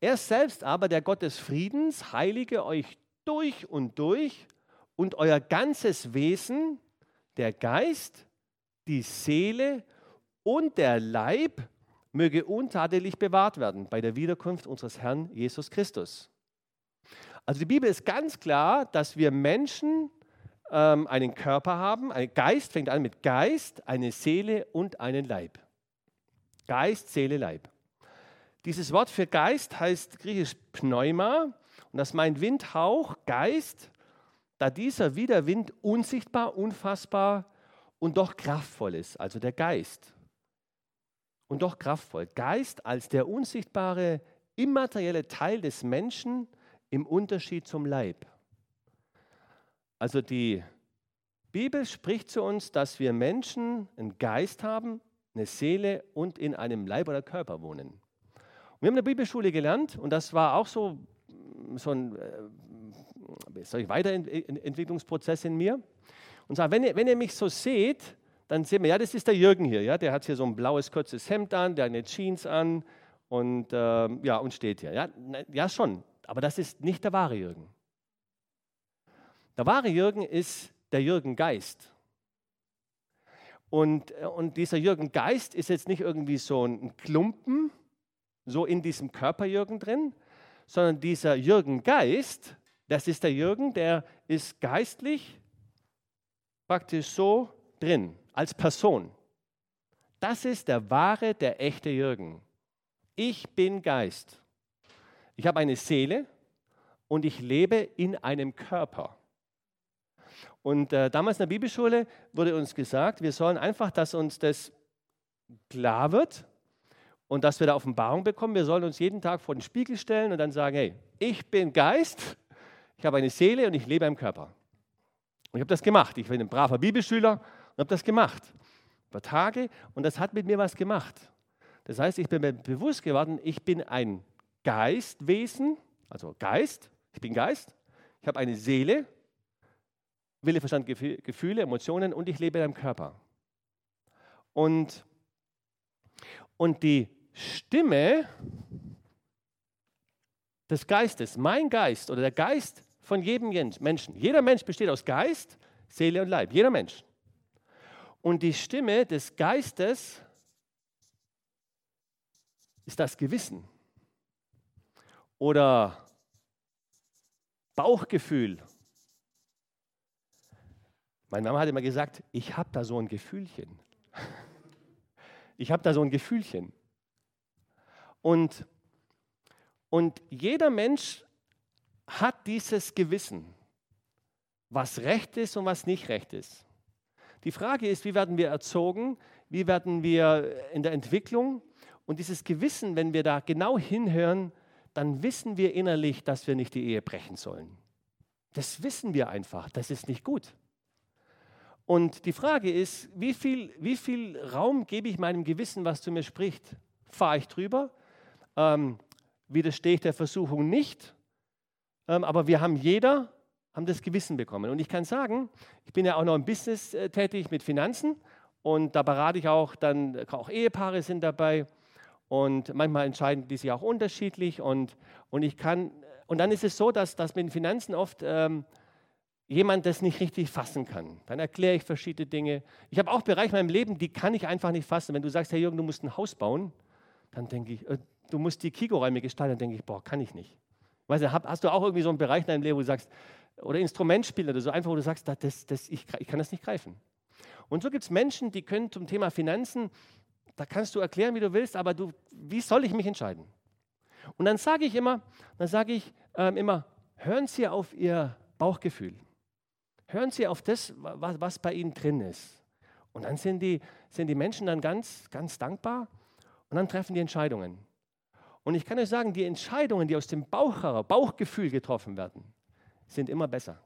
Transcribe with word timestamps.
Er 0.00 0.16
selbst 0.16 0.62
aber, 0.62 0.88
der 0.88 1.02
Gott 1.02 1.22
des 1.22 1.38
Friedens, 1.38 2.12
heilige 2.12 2.64
euch 2.64 2.98
durch 3.24 3.68
und 3.68 3.98
durch 3.98 4.46
und 5.00 5.14
euer 5.14 5.40
ganzes 5.40 6.12
Wesen, 6.12 6.78
der 7.38 7.54
Geist, 7.54 8.26
die 8.86 9.00
Seele 9.00 9.82
und 10.42 10.76
der 10.76 11.00
Leib 11.00 11.62
möge 12.12 12.44
untadelig 12.44 13.18
bewahrt 13.18 13.56
werden 13.56 13.88
bei 13.88 14.02
der 14.02 14.14
Wiederkunft 14.14 14.66
unseres 14.66 14.98
Herrn 14.98 15.30
Jesus 15.32 15.70
Christus. 15.70 16.28
Also 17.46 17.60
die 17.60 17.64
Bibel 17.64 17.88
ist 17.88 18.04
ganz 18.04 18.40
klar, 18.40 18.84
dass 18.84 19.16
wir 19.16 19.30
Menschen 19.30 20.10
ähm, 20.70 21.06
einen 21.06 21.34
Körper 21.34 21.78
haben. 21.78 22.12
Ein 22.12 22.34
Geist 22.34 22.74
fängt 22.74 22.90
an 22.90 23.00
mit 23.00 23.22
Geist, 23.22 23.88
eine 23.88 24.12
Seele 24.12 24.66
und 24.66 25.00
einen 25.00 25.24
Leib. 25.24 25.58
Geist, 26.66 27.08
Seele, 27.08 27.38
Leib. 27.38 27.70
Dieses 28.66 28.92
Wort 28.92 29.08
für 29.08 29.26
Geist 29.26 29.80
heißt 29.80 30.18
griechisch 30.18 30.56
Pneuma 30.72 31.54
und 31.90 31.96
das 31.96 32.12
meint 32.12 32.42
Windhauch, 32.42 33.16
Geist 33.24 33.90
da 34.60 34.68
dieser 34.68 35.16
wie 35.16 35.26
der 35.26 35.46
Wind 35.46 35.72
unsichtbar, 35.80 36.58
unfassbar 36.58 37.46
und 37.98 38.18
doch 38.18 38.36
kraftvoll 38.36 38.94
ist, 38.94 39.18
also 39.18 39.38
der 39.38 39.52
Geist. 39.52 40.12
Und 41.48 41.62
doch 41.62 41.78
kraftvoll. 41.78 42.26
Geist 42.26 42.84
als 42.84 43.08
der 43.08 43.26
unsichtbare, 43.26 44.20
immaterielle 44.56 45.26
Teil 45.26 45.62
des 45.62 45.82
Menschen 45.82 46.46
im 46.90 47.06
Unterschied 47.06 47.66
zum 47.66 47.86
Leib. 47.86 48.26
Also 49.98 50.20
die 50.20 50.62
Bibel 51.52 51.86
spricht 51.86 52.30
zu 52.30 52.42
uns, 52.42 52.70
dass 52.70 53.00
wir 53.00 53.14
Menschen 53.14 53.88
einen 53.96 54.18
Geist 54.18 54.62
haben, 54.62 55.00
eine 55.34 55.46
Seele 55.46 56.04
und 56.12 56.38
in 56.38 56.54
einem 56.54 56.86
Leib 56.86 57.08
oder 57.08 57.22
Körper 57.22 57.62
wohnen. 57.62 57.88
Und 57.88 58.82
wir 58.82 58.88
haben 58.88 58.98
in 58.98 59.04
der 59.04 59.10
Bibelschule 59.10 59.52
gelernt, 59.52 59.96
und 59.96 60.10
das 60.10 60.34
war 60.34 60.54
auch 60.54 60.66
so, 60.66 60.98
so 61.76 61.92
ein 61.92 62.14
äh, 62.16 62.42
solche 63.62 63.88
Weiterentwicklungsprozess 63.88 65.44
in 65.44 65.56
mir. 65.56 65.80
Und 66.48 66.56
zwar, 66.56 66.70
wenn 66.70 66.84
ihr, 66.84 66.96
wenn 66.96 67.06
ihr 67.06 67.16
mich 67.16 67.34
so 67.34 67.48
seht, 67.48 68.16
dann 68.48 68.64
sehen 68.64 68.82
wir, 68.82 68.90
ja, 68.90 68.98
das 68.98 69.14
ist 69.14 69.28
der 69.28 69.36
Jürgen 69.36 69.64
hier, 69.64 69.82
ja, 69.82 69.96
der 69.96 70.12
hat 70.12 70.24
hier 70.24 70.34
so 70.34 70.44
ein 70.44 70.56
blaues, 70.56 70.90
kurzes 70.90 71.30
Hemd 71.30 71.54
an, 71.54 71.76
der 71.76 71.84
hat 71.84 71.90
eine 71.90 72.02
Jeans 72.02 72.46
an 72.46 72.84
und, 73.28 73.72
äh, 73.72 73.76
ja, 74.24 74.38
und 74.38 74.52
steht 74.52 74.80
hier. 74.80 74.92
Ja, 74.92 75.08
ja, 75.52 75.68
schon, 75.68 76.02
aber 76.26 76.40
das 76.40 76.58
ist 76.58 76.80
nicht 76.80 77.04
der 77.04 77.12
wahre 77.12 77.36
Jürgen. 77.36 77.68
Der 79.56 79.66
wahre 79.66 79.88
Jürgen 79.88 80.22
ist 80.22 80.72
der 80.90 81.02
Jürgen 81.02 81.36
Geist. 81.36 81.92
Und, 83.68 84.10
äh, 84.20 84.26
und 84.26 84.56
dieser 84.56 84.78
Jürgen 84.78 85.12
Geist 85.12 85.54
ist 85.54 85.68
jetzt 85.68 85.86
nicht 85.86 86.00
irgendwie 86.00 86.38
so 86.38 86.66
ein 86.66 86.96
Klumpen, 86.96 87.70
so 88.46 88.66
in 88.66 88.82
diesem 88.82 89.12
Körper 89.12 89.44
Jürgen 89.44 89.78
drin, 89.78 90.12
sondern 90.66 91.00
dieser 91.00 91.36
Jürgen 91.36 91.82
Geist 91.82 92.56
das 92.90 93.06
ist 93.06 93.22
der 93.22 93.32
Jürgen, 93.32 93.72
der 93.72 94.04
ist 94.26 94.60
geistlich 94.60 95.38
praktisch 96.66 97.06
so 97.06 97.48
drin, 97.78 98.16
als 98.32 98.52
Person. 98.52 99.12
Das 100.18 100.44
ist 100.44 100.66
der 100.66 100.90
wahre, 100.90 101.34
der 101.34 101.60
echte 101.60 101.88
Jürgen. 101.88 102.42
Ich 103.14 103.48
bin 103.50 103.80
Geist. 103.80 104.42
Ich 105.36 105.46
habe 105.46 105.60
eine 105.60 105.76
Seele 105.76 106.26
und 107.06 107.24
ich 107.24 107.38
lebe 107.40 107.76
in 107.76 108.16
einem 108.16 108.56
Körper. 108.56 109.16
Und 110.62 110.92
äh, 110.92 111.10
damals 111.10 111.38
in 111.38 111.42
der 111.42 111.54
Bibelschule 111.54 112.08
wurde 112.32 112.56
uns 112.56 112.74
gesagt, 112.74 113.22
wir 113.22 113.30
sollen 113.30 113.56
einfach, 113.56 113.92
dass 113.92 114.14
uns 114.14 114.40
das 114.40 114.72
klar 115.68 116.10
wird 116.10 116.44
und 117.28 117.44
dass 117.44 117.60
wir 117.60 117.68
da 117.68 117.76
Offenbarung 117.76 118.24
bekommen. 118.24 118.56
Wir 118.56 118.64
sollen 118.64 118.82
uns 118.82 118.98
jeden 118.98 119.20
Tag 119.20 119.40
vor 119.40 119.54
den 119.54 119.62
Spiegel 119.62 119.96
stellen 119.96 120.32
und 120.32 120.38
dann 120.38 120.50
sagen, 120.50 120.74
hey, 120.74 120.94
ich 121.20 121.46
bin 121.46 121.72
Geist 121.72 122.36
ich 123.00 123.06
habe 123.06 123.16
eine 123.16 123.30
Seele 123.30 123.66
und 123.66 123.72
ich 123.72 123.86
lebe 123.86 124.04
im 124.04 124.14
Körper. 124.14 124.42
Und 125.52 125.58
ich 125.58 125.60
habe 125.60 125.68
das 125.68 125.80
gemacht. 125.80 126.18
Ich 126.18 126.28
bin 126.28 126.38
ein 126.38 126.50
braver 126.50 126.76
Bibelschüler 126.76 127.32
und 127.32 127.78
habe 127.78 127.88
das 127.88 128.04
gemacht. 128.04 128.42
Über 129.08 129.22
Tage 129.22 129.70
und 129.94 130.02
das 130.02 130.18
hat 130.18 130.34
mit 130.34 130.44
mir 130.44 130.58
was 130.58 130.76
gemacht. 130.76 131.18
Das 131.84 131.98
heißt, 131.98 132.18
ich 132.18 132.28
bin 132.28 132.42
mir 132.42 132.52
bewusst 132.52 133.02
geworden, 133.02 133.40
ich 133.42 133.64
bin 133.64 133.82
ein 133.82 134.22
Geistwesen, 134.64 135.78
also 136.10 136.36
Geist, 136.38 136.90
Ich 137.14 137.22
bin 137.22 137.32
Geist, 137.32 137.74
ich 138.20 138.28
habe 138.28 138.38
eine 138.38 138.54
Seele, 138.54 139.06
Wille, 140.42 140.60
Verstand, 140.60 140.84
Gefühle, 140.84 141.62
Emotionen 141.62 142.12
und 142.12 142.28
ich 142.28 142.38
lebe 142.38 142.58
in 142.58 142.64
einem 142.64 142.74
Körper. 142.74 143.18
Und, 144.52 145.06
und 146.58 146.82
die 146.82 147.08
Stimme 147.32 148.28
des 150.68 150.86
Geistes, 150.86 151.38
mein 151.38 151.70
Geist 151.70 152.10
oder 152.10 152.20
der 152.20 152.30
Geist 152.30 152.84
von 153.10 153.24
jedem 153.24 153.48
Menschen, 153.80 154.14
jeder 154.14 154.40
Mensch 154.40 154.64
besteht 154.64 154.88
aus 154.88 155.04
Geist, 155.04 155.58
Seele 155.88 156.22
und 156.22 156.28
Leib, 156.28 156.52
jeder 156.52 156.70
Mensch. 156.70 157.04
Und 158.22 158.40
die 158.40 158.54
Stimme 158.54 159.04
des 159.04 159.34
Geistes 159.34 160.22
ist 162.86 163.00
das 163.00 163.16
Gewissen 163.16 163.64
oder 165.40 166.06
Bauchgefühl. 167.74 168.62
Meine 171.30 171.48
Mama 171.48 171.58
hat 171.58 171.68
immer 171.68 171.82
gesagt, 171.82 172.22
ich 172.30 172.56
habe 172.56 172.70
da 172.70 172.84
so 172.84 173.00
ein 173.00 173.08
Gefühlchen. 173.08 173.80
Ich 175.56 175.72
habe 175.72 175.82
da 175.82 175.92
so 175.92 176.02
ein 176.02 176.10
Gefühlchen. 176.10 176.72
Und, 178.22 178.64
und 179.88 180.22
jeder 180.30 180.70
Mensch 180.70 181.24
hat 182.18 182.46
dieses 182.46 182.94
Gewissen, 182.94 183.44
was 184.68 185.00
recht 185.00 185.36
ist 185.36 185.56
und 185.56 185.64
was 185.64 185.86
nicht 185.86 186.08
recht 186.08 186.32
ist. 186.32 186.66
Die 187.44 187.52
Frage 187.52 187.88
ist, 187.88 188.04
wie 188.04 188.14
werden 188.14 188.36
wir 188.36 188.48
erzogen? 188.48 189.16
Wie 189.48 189.66
werden 189.66 190.02
wir 190.02 190.70
in 190.72 190.82
der 190.82 190.92
Entwicklung? 190.92 191.62
Und 192.06 192.18
dieses 192.18 192.44
Gewissen, 192.44 192.96
wenn 192.96 193.12
wir 193.12 193.22
da 193.22 193.40
genau 193.40 193.78
hinhören, 193.78 194.52
dann 194.94 195.22
wissen 195.22 195.56
wir 195.56 195.74
innerlich, 195.74 196.24
dass 196.24 196.46
wir 196.46 196.54
nicht 196.54 196.74
die 196.74 196.84
Ehe 196.84 197.02
brechen 197.02 197.36
sollen. 197.36 197.78
Das 198.52 198.82
wissen 198.82 199.14
wir 199.14 199.28
einfach. 199.28 199.70
Das 199.70 199.90
ist 199.90 200.08
nicht 200.08 200.24
gut. 200.24 200.52
Und 201.86 202.24
die 202.26 202.32
Frage 202.32 202.70
ist, 202.70 203.08
wie 203.14 203.34
viel, 203.34 203.74
wie 203.78 203.96
viel 203.96 204.38
Raum 204.38 204.86
gebe 204.86 205.08
ich 205.08 205.18
meinem 205.18 205.44
Gewissen, 205.44 205.84
was 205.84 206.02
zu 206.02 206.12
mir 206.12 206.22
spricht? 206.22 206.76
Fahre 207.08 207.38
ich 207.38 207.48
drüber? 207.48 207.90
Ähm, 208.56 208.98
widerstehe 209.48 209.94
ich 209.94 210.00
der 210.00 210.14
Versuchung 210.14 210.68
nicht? 210.68 211.14
Ähm, 212.10 212.24
aber 212.24 212.48
wir 212.48 212.60
haben 212.60 212.74
jeder 212.74 213.28
haben 213.72 213.86
das 213.86 214.02
Gewissen 214.02 214.36
bekommen. 214.36 214.68
Und 214.68 214.80
ich 214.80 214.88
kann 214.88 215.04
sagen, 215.04 215.48
ich 215.86 215.92
bin 215.92 216.04
ja 216.04 216.16
auch 216.16 216.24
noch 216.24 216.34
im 216.34 216.44
Business 216.44 216.92
äh, 216.92 217.08
tätig 217.08 217.52
mit 217.52 217.62
Finanzen 217.62 218.16
und 218.62 218.96
da 218.96 219.04
berate 219.04 219.38
ich 219.38 219.46
auch 219.46 219.76
dann, 219.76 220.18
auch 220.32 220.50
Ehepaare 220.50 221.02
sind 221.02 221.20
dabei 221.20 221.66
und 222.26 222.74
manchmal 222.74 223.06
entscheiden 223.06 223.46
die 223.46 223.56
sich 223.56 223.70
auch 223.70 223.80
unterschiedlich 223.80 224.60
und, 224.60 224.96
und 225.30 225.44
ich 225.44 225.56
kann, 225.56 225.92
und 226.26 226.38
dann 226.38 226.50
ist 226.50 226.64
es 226.64 226.76
so, 226.76 226.90
dass, 226.90 227.14
dass 227.14 227.36
mit 227.36 227.44
den 227.44 227.50
Finanzen 227.52 227.94
oft 227.94 228.22
ähm, 228.24 228.64
jemand 229.46 229.86
das 229.86 230.02
nicht 230.02 230.18
richtig 230.18 230.50
fassen 230.50 230.86
kann. 230.86 231.20
Dann 231.26 231.38
erkläre 231.38 231.76
ich 231.76 231.84
verschiedene 231.84 232.26
Dinge. 232.26 232.64
Ich 232.90 232.98
habe 232.98 233.08
auch 233.08 233.22
Bereiche 233.22 233.50
in 233.50 233.66
meinem 233.66 233.68
Leben, 233.68 233.98
die 233.98 234.08
kann 234.08 234.34
ich 234.34 234.48
einfach 234.48 234.72
nicht 234.72 234.86
fassen. 234.86 235.14
Wenn 235.14 235.22
du 235.22 235.30
sagst, 235.30 235.52
Herr 235.52 235.60
Jürgen, 235.60 235.76
du 235.76 235.84
musst 235.84 236.02
ein 236.02 236.16
Haus 236.16 236.34
bauen, 236.34 236.72
dann 237.30 237.46
denke 237.46 237.74
ich, 237.74 237.88
äh, 237.88 237.98
du 238.30 238.40
musst 238.40 238.64
die 238.64 238.72
Kiko-Räume 238.72 239.20
gestalten, 239.20 239.52
dann 239.52 239.58
denke 239.58 239.76
ich, 239.76 239.84
boah, 239.84 240.02
kann 240.02 240.20
ich 240.20 240.34
nicht. 240.34 240.58
Weißt 241.10 241.24
du, 241.24 241.32
hast 241.32 241.64
du 241.64 241.72
auch 241.72 241.82
irgendwie 241.82 242.02
so 242.02 242.08
einen 242.08 242.18
Bereich 242.18 242.42
in 242.42 242.46
deinem 242.46 242.62
Leben, 242.62 242.76
wo 242.76 242.82
du 242.82 242.86
sagst, 242.86 243.10
oder 243.56 243.80
Instrument 243.80 244.24
spielen 244.24 244.48
oder 244.48 244.60
so, 244.60 244.70
einfach 244.70 244.92
wo 244.92 244.94
du 244.94 245.02
sagst, 245.02 245.26
das, 245.26 245.66
das, 245.66 245.88
ich, 245.88 246.06
ich 246.20 246.26
kann 246.28 246.38
das 246.38 246.52
nicht 246.52 246.62
greifen. 246.62 246.94
Und 247.68 247.82
so 247.82 247.90
gibt 247.90 248.04
es 248.04 248.10
Menschen, 248.10 248.52
die 248.52 248.62
können 248.62 248.92
zum 248.92 249.08
Thema 249.08 249.30
Finanzen, 249.32 249.90
da 250.54 250.66
kannst 250.66 250.94
du 250.94 251.00
erklären, 251.00 251.34
wie 251.34 251.40
du 251.40 251.52
willst, 251.52 251.74
aber 251.74 251.94
du, 251.94 252.12
wie 252.30 252.60
soll 252.60 252.84
ich 252.84 252.94
mich 252.94 253.06
entscheiden? 253.06 253.44
Und 254.36 254.44
dann 254.44 254.56
sage 254.56 254.84
ich 254.84 254.94
immer, 254.94 255.20
dann 255.58 255.66
sage 255.66 255.94
ich 255.94 256.12
ähm, 256.36 256.56
immer, 256.56 256.86
hören 257.16 257.48
Sie 257.48 257.66
auf 257.66 257.92
Ihr 257.92 258.36
Bauchgefühl. 258.56 259.14
Hören 260.06 260.30
Sie 260.30 260.46
auf 260.46 260.62
das, 260.62 260.94
was, 260.96 261.40
was 261.40 261.58
bei 261.58 261.72
Ihnen 261.72 261.92
drin 261.92 262.20
ist. 262.20 262.62
Und 263.12 263.24
dann 263.24 263.36
sind 263.36 263.58
die, 263.58 263.80
sind 264.10 264.28
die 264.28 264.36
Menschen 264.36 264.68
dann 264.68 264.80
ganz, 264.80 265.28
ganz 265.30 265.58
dankbar 265.58 266.06
und 266.68 266.76
dann 266.76 266.86
treffen 266.86 267.14
die 267.14 267.20
Entscheidungen. 267.20 267.78
Und 268.70 268.76
ich 268.76 268.84
kann 268.84 269.00
euch 269.00 269.08
sagen, 269.08 269.32
die 269.32 269.42
Entscheidungen, 269.42 270.06
die 270.06 270.14
aus 270.14 270.28
dem 270.28 270.48
Bauch, 270.48 271.02
Bauchgefühl 271.02 271.70
getroffen 271.70 272.16
werden, 272.16 272.44
sind 273.08 273.28
immer 273.28 273.48
besser. 273.48 273.82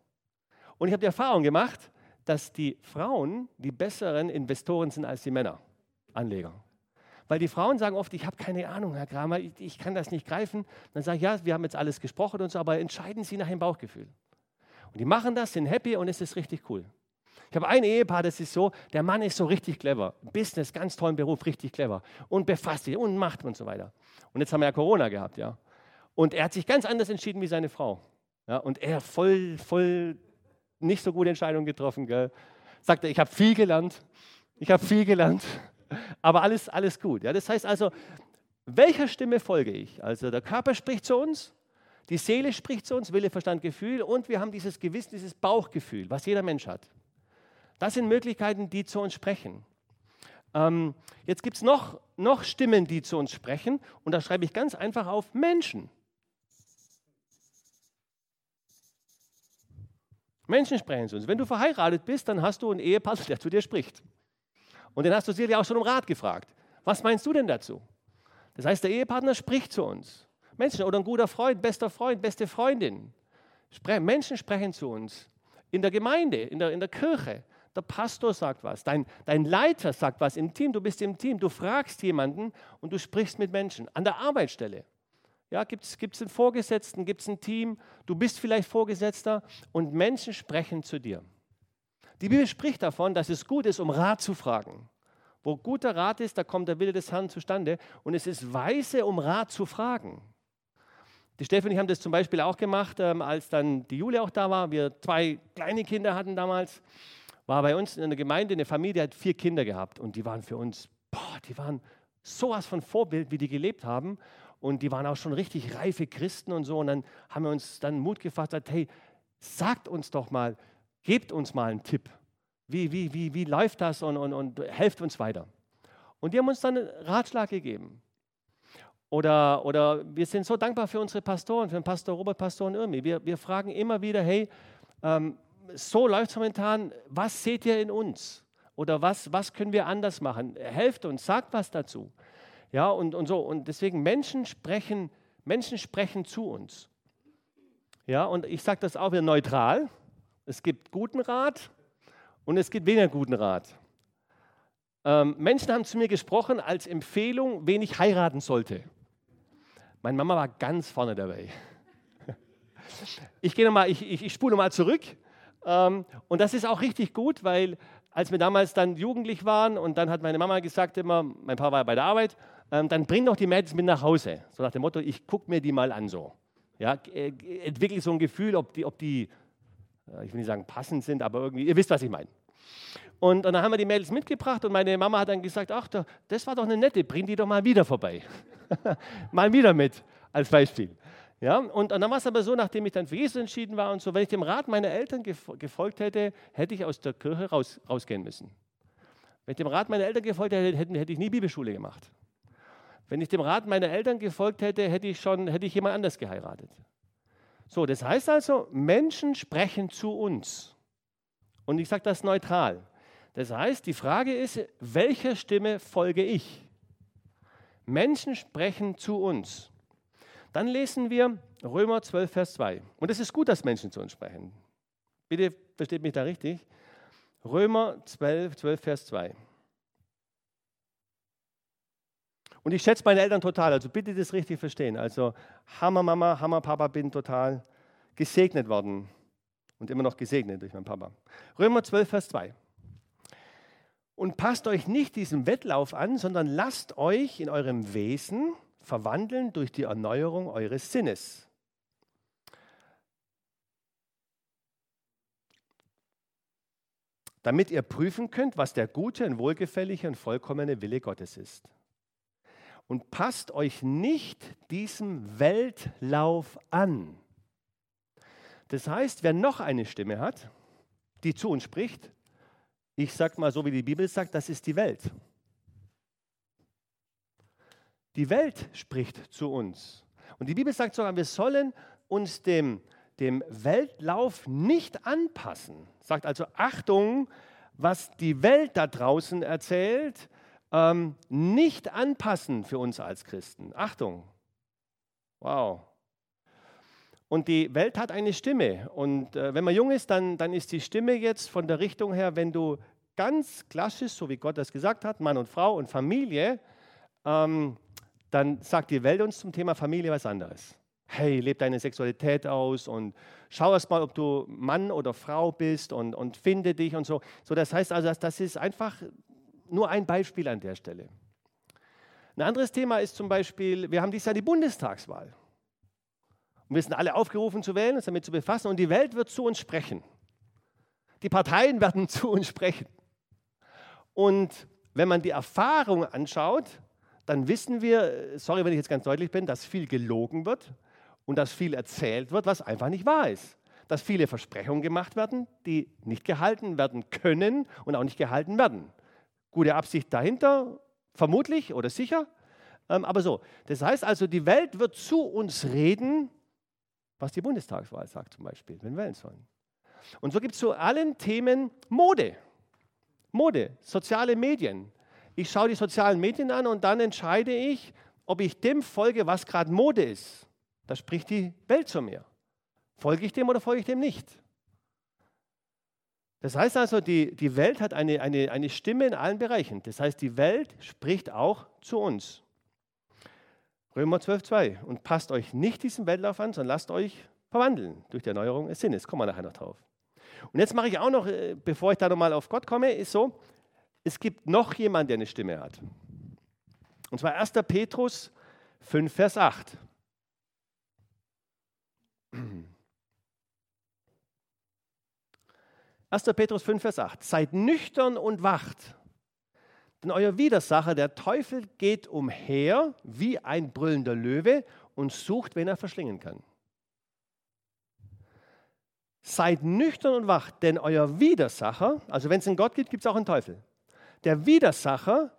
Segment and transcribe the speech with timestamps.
[0.77, 1.90] Und ich habe die Erfahrung gemacht,
[2.27, 5.59] dass die Frauen die besseren Investoren sind als die Männer,
[6.12, 6.53] Anleger.
[7.29, 10.11] Weil die Frauen sagen oft, ich habe keine Ahnung, Herr Kramer, ich, ich, kann das
[10.11, 10.66] nicht greifen.
[10.92, 13.49] Dann sage ich, ja, wir haben jetzt alles gesprochen und so, aber entscheiden Sie nach
[13.49, 14.09] dem Bauchgefühl.
[14.92, 16.85] Und die machen das, sind happy und es ist richtig cool.
[17.51, 20.14] Ich habe ein Ehepaar, das ist so, der Mann ist so richtig clever.
[20.23, 22.03] Business, ganz tollen Beruf, richtig clever.
[22.29, 23.92] Und befasst sich und macht und so weiter.
[24.33, 25.57] Und jetzt haben wir ja Corona gehabt, ja.
[26.14, 28.01] Und er hat sich ganz anders entschieden wie seine Frau.
[28.47, 30.16] Ja, und er voll, voll
[30.79, 32.07] nicht so gute Entscheidungen getroffen.
[32.07, 32.31] Gell?
[32.81, 34.03] Sagt er, ich habe viel gelernt.
[34.57, 35.42] Ich habe viel gelernt.
[36.23, 37.25] Aber alles, alles gut.
[37.25, 37.33] Ja?
[37.33, 37.90] Das heißt also,
[38.66, 40.03] welcher Stimme folge ich?
[40.03, 41.53] Also der Körper spricht zu uns,
[42.09, 46.09] die Seele spricht zu uns, Wille, Verstand, Gefühl und wir haben dieses Gewissen, dieses Bauchgefühl,
[46.11, 46.83] was jeder Mensch hat.
[47.79, 49.65] Das sind Möglichkeiten, die zu uns sprechen.
[50.55, 50.95] Ähm,
[51.27, 54.75] jetzt gibt es noch, noch Stimmen, die zu uns sprechen und da schreibe ich ganz
[54.75, 55.91] einfach auf Menschen.
[60.47, 61.27] Menschen sprechen zu uns.
[61.27, 64.03] Wenn du verheiratet bist, dann hast du einen Ehepartner, der zu dir spricht.
[64.95, 66.55] Und den hast du sicherlich auch schon um Rat gefragt.
[66.85, 67.81] Was meinst du denn dazu?
[68.55, 70.29] Das heißt, der Ehepartner spricht zu uns.
[70.57, 73.13] Menschen oder ein guter Freund, bester Freund, beste Freundin.
[74.01, 75.29] Menschen sprechen zu uns.
[75.71, 77.43] In der Gemeinde, in der, in der Kirche.
[77.75, 81.39] Der Pastor sagt was, dein, dein Leiter sagt was im Team, du bist im Team,
[81.39, 83.89] du fragst jemanden und du sprichst mit Menschen.
[83.95, 84.85] An der Arbeitsstelle.
[85.51, 90.33] Ja, gibt es einen Vorgesetzten, gibt es ein Team, du bist vielleicht Vorgesetzter und Menschen
[90.35, 91.23] sprechen zu dir.
[92.21, 94.89] Die Bibel spricht davon, dass es gut ist, um Rat zu fragen.
[95.43, 97.77] Wo guter Rat ist, da kommt der Wille des Herrn zustande.
[98.03, 100.23] Und es ist weise, um Rat zu fragen.
[101.39, 104.23] Die Stefan und ich haben das zum Beispiel auch gemacht, ähm, als dann die Julia
[104.23, 104.71] auch da war.
[104.71, 106.81] Wir zwei kleine Kinder hatten damals.
[107.46, 110.00] War bei uns in der Gemeinde eine Familie, die hat vier Kinder gehabt.
[110.00, 111.80] Und die waren für uns, boah, die waren
[112.22, 114.18] sowas von Vorbild, wie die gelebt haben
[114.61, 116.78] und die waren auch schon richtig reife Christen und so.
[116.78, 118.88] Und dann haben wir uns dann Mut gefasst, gesagt, hey,
[119.38, 120.57] sagt uns doch mal,
[121.02, 122.09] gebt uns mal einen Tipp.
[122.66, 125.46] Wie, wie, wie, wie läuft das und, und, und helft uns weiter.
[126.20, 128.00] Und die haben uns dann einen Ratschlag gegeben.
[129.11, 132.74] Oder, oder wir sind so dankbar für unsere Pastoren, für den Pastor Robert, Pastor und
[132.74, 133.04] Irmi.
[133.04, 134.48] Wir, wir fragen immer wieder, hey,
[135.02, 135.37] ähm,
[135.74, 138.44] so läuft es momentan, was seht ihr in uns?
[138.77, 140.57] Oder was, was können wir anders machen?
[140.57, 142.11] Helft uns, sagt was dazu.
[142.72, 143.38] Ja, und, und so.
[143.40, 145.11] Und deswegen Menschen sprechen,
[145.44, 146.88] Menschen sprechen zu uns.
[148.07, 149.88] Ja, und ich sage das auch wieder neutral.
[150.44, 151.70] Es gibt guten Rat
[152.44, 153.68] und es gibt weniger guten Rat.
[155.05, 158.83] Ähm, Menschen haben zu mir gesprochen als Empfehlung, wen ich heiraten sollte.
[160.03, 161.48] Meine Mama war ganz vorne dabei.
[163.40, 165.00] Ich gehe nochmal, ich, ich, ich spule nochmal zurück.
[165.64, 167.77] Ähm, und das ist auch richtig gut, weil
[168.11, 171.72] als wir damals dann jugendlich waren und dann hat meine Mama gesagt immer, mein Papa
[171.72, 172.37] war bei der Arbeit,
[172.70, 174.42] ähm, dann bring doch die Mädels mit nach Hause.
[174.53, 176.33] So nach dem Motto, ich gucke mir die mal an so.
[176.79, 177.33] Ja, äh,
[177.64, 179.29] entwickle so ein Gefühl, ob die, ob die,
[180.22, 182.29] ich will nicht sagen passend sind, aber irgendwie, ihr wisst, was ich meine.
[183.20, 185.88] Und, und, dann haben wir die Mädels mitgebracht und meine Mama hat dann gesagt, ach,
[186.29, 188.22] das war doch eine nette, bring die doch mal wieder vorbei.
[189.33, 190.90] mal wieder mit, als Beispiel.
[191.44, 194.00] Ja, und, dann war es aber so, nachdem ich dann für Jesus entschieden war und
[194.00, 197.78] so, wenn ich dem Rat meiner Eltern gefolgt hätte, hätte ich aus der Kirche raus,
[197.87, 198.50] rausgehen müssen.
[199.44, 202.11] Wenn ich dem Rat meiner Eltern gefolgt hätte, hätte, hätte ich nie Bibelschule gemacht.
[203.11, 206.16] Wenn ich dem Rat meiner Eltern gefolgt hätte, hätte ich schon hätte ich jemand anders
[206.16, 206.70] geheiratet.
[207.68, 210.74] So, das heißt also, Menschen sprechen zu uns.
[211.66, 212.80] Und ich sage das neutral.
[213.35, 216.66] Das heißt, die Frage ist, welcher Stimme folge ich?
[217.85, 219.74] Menschen sprechen zu uns.
[220.55, 222.81] Dann lesen wir Römer 12, Vers 2.
[222.99, 224.53] Und es ist gut, dass Menschen zu uns sprechen.
[225.29, 226.64] Bitte versteht mich da richtig.
[227.45, 229.35] Römer 12, 12, Vers 2.
[232.62, 234.97] Und ich schätze meine Eltern total, also bitte das richtig verstehen.
[234.97, 235.35] Also
[235.81, 237.64] Hammer Mama, Hammer Papa, bin total
[238.14, 239.09] gesegnet worden
[239.81, 241.11] und immer noch gesegnet durch meinen Papa.
[241.59, 242.55] Römer 12, Vers 2.
[244.14, 249.73] Und passt euch nicht diesem Wettlauf an, sondern lasst euch in eurem Wesen verwandeln durch
[249.73, 251.49] die Erneuerung eures Sinnes.
[257.42, 261.68] Damit ihr prüfen könnt, was der gute und wohlgefällige und vollkommene Wille Gottes ist.
[262.87, 267.18] Und passt euch nicht diesem Weltlauf an.
[268.68, 270.51] Das heißt, wer noch eine Stimme hat,
[271.23, 272.11] die zu uns spricht,
[272.97, 275.01] ich sage mal so, wie die Bibel sagt, das ist die Welt.
[278.16, 280.05] Die Welt spricht zu uns.
[280.38, 281.72] Und die Bibel sagt sogar, wir sollen
[282.09, 282.81] uns dem,
[283.20, 285.88] dem Weltlauf nicht anpassen.
[286.00, 287.29] Sagt also, Achtung,
[287.77, 290.29] was die Welt da draußen erzählt,
[290.70, 293.72] ähm, nicht anpassen für uns als Christen.
[293.74, 294.24] Achtung.
[295.40, 295.83] Wow.
[297.29, 298.90] Und die Welt hat eine Stimme.
[298.90, 302.12] Und äh, wenn man jung ist, dann, dann ist die Stimme jetzt von der Richtung
[302.12, 302.79] her, wenn du
[303.16, 306.61] ganz klassisch, so wie Gott das gesagt hat, Mann und Frau und Familie,
[307.24, 307.77] ähm,
[308.35, 310.77] dann sagt die Welt uns zum Thema Familie was anderes.
[311.07, 313.14] Hey, leb deine Sexualität aus und
[313.49, 317.20] schau erst mal, ob du Mann oder Frau bist und, und finde dich und so.
[317.44, 318.97] So, das heißt also, das ist einfach
[319.70, 321.09] nur ein Beispiel an der Stelle.
[322.37, 325.33] Ein anderes Thema ist zum Beispiel, wir haben dieses Jahr die Bundestagswahl.
[326.68, 329.29] Und wir sind alle aufgerufen zu wählen, uns damit zu befassen und die Welt wird
[329.29, 330.03] zu uns sprechen.
[331.23, 332.88] Die Parteien werden zu uns sprechen.
[334.12, 336.81] Und wenn man die Erfahrung anschaut,
[337.27, 340.73] dann wissen wir, sorry, wenn ich jetzt ganz deutlich bin, dass viel gelogen wird
[341.27, 343.57] und dass viel erzählt wird, was einfach nicht wahr ist.
[343.89, 348.91] Dass viele Versprechungen gemacht werden, die nicht gehalten werden können und auch nicht gehalten werden.
[349.51, 350.81] Gute Absicht dahinter,
[351.15, 352.27] vermutlich oder sicher,
[352.89, 353.41] ähm, aber so.
[353.67, 356.31] Das heißt also, die Welt wird zu uns reden,
[357.19, 359.47] was die Bundestagswahl sagt zum Beispiel, wenn wir wählen sollen.
[360.21, 362.37] Und so gibt es zu allen Themen Mode.
[363.33, 364.93] Mode, soziale Medien,
[365.37, 367.92] ich schaue die sozialen Medien an und dann entscheide ich,
[368.27, 370.47] ob ich dem folge, was gerade Mode ist.
[370.87, 372.25] Da spricht die Welt zu mir.
[372.99, 374.38] Folge ich dem oder folge ich dem nicht?
[376.40, 379.83] Das heißt also, die, die Welt hat eine, eine, eine Stimme in allen Bereichen.
[379.83, 382.42] Das heißt, die Welt spricht auch zu uns.
[383.97, 384.83] Römer 12,2.
[384.83, 388.81] Und passt euch nicht diesem Weltlauf an, sondern lasst euch verwandeln durch die Erneuerung des
[388.81, 389.07] Sinnes.
[389.07, 389.83] Kommen wir nachher noch drauf.
[390.53, 393.12] Und jetzt mache ich auch noch, äh, bevor ich da nochmal auf Gott komme, ist
[393.12, 393.38] so,
[394.05, 395.81] es gibt noch jemanden, der eine Stimme hat.
[397.11, 397.53] Und zwar 1.
[397.67, 398.31] Petrus
[398.81, 399.79] 5, Vers 8.
[406.11, 407.25] Erster Petrus 5, Vers 8.
[407.25, 408.95] Seid nüchtern und wacht,
[410.03, 414.64] denn euer Widersacher, der Teufel, geht umher wie ein brüllender Löwe
[414.95, 416.43] und sucht, wen er verschlingen kann.
[419.23, 423.07] Seid nüchtern und wacht, denn euer Widersacher, also wenn es einen Gott gibt, gibt es
[423.07, 423.62] auch einen Teufel
[424.25, 425.31] der Widersacher,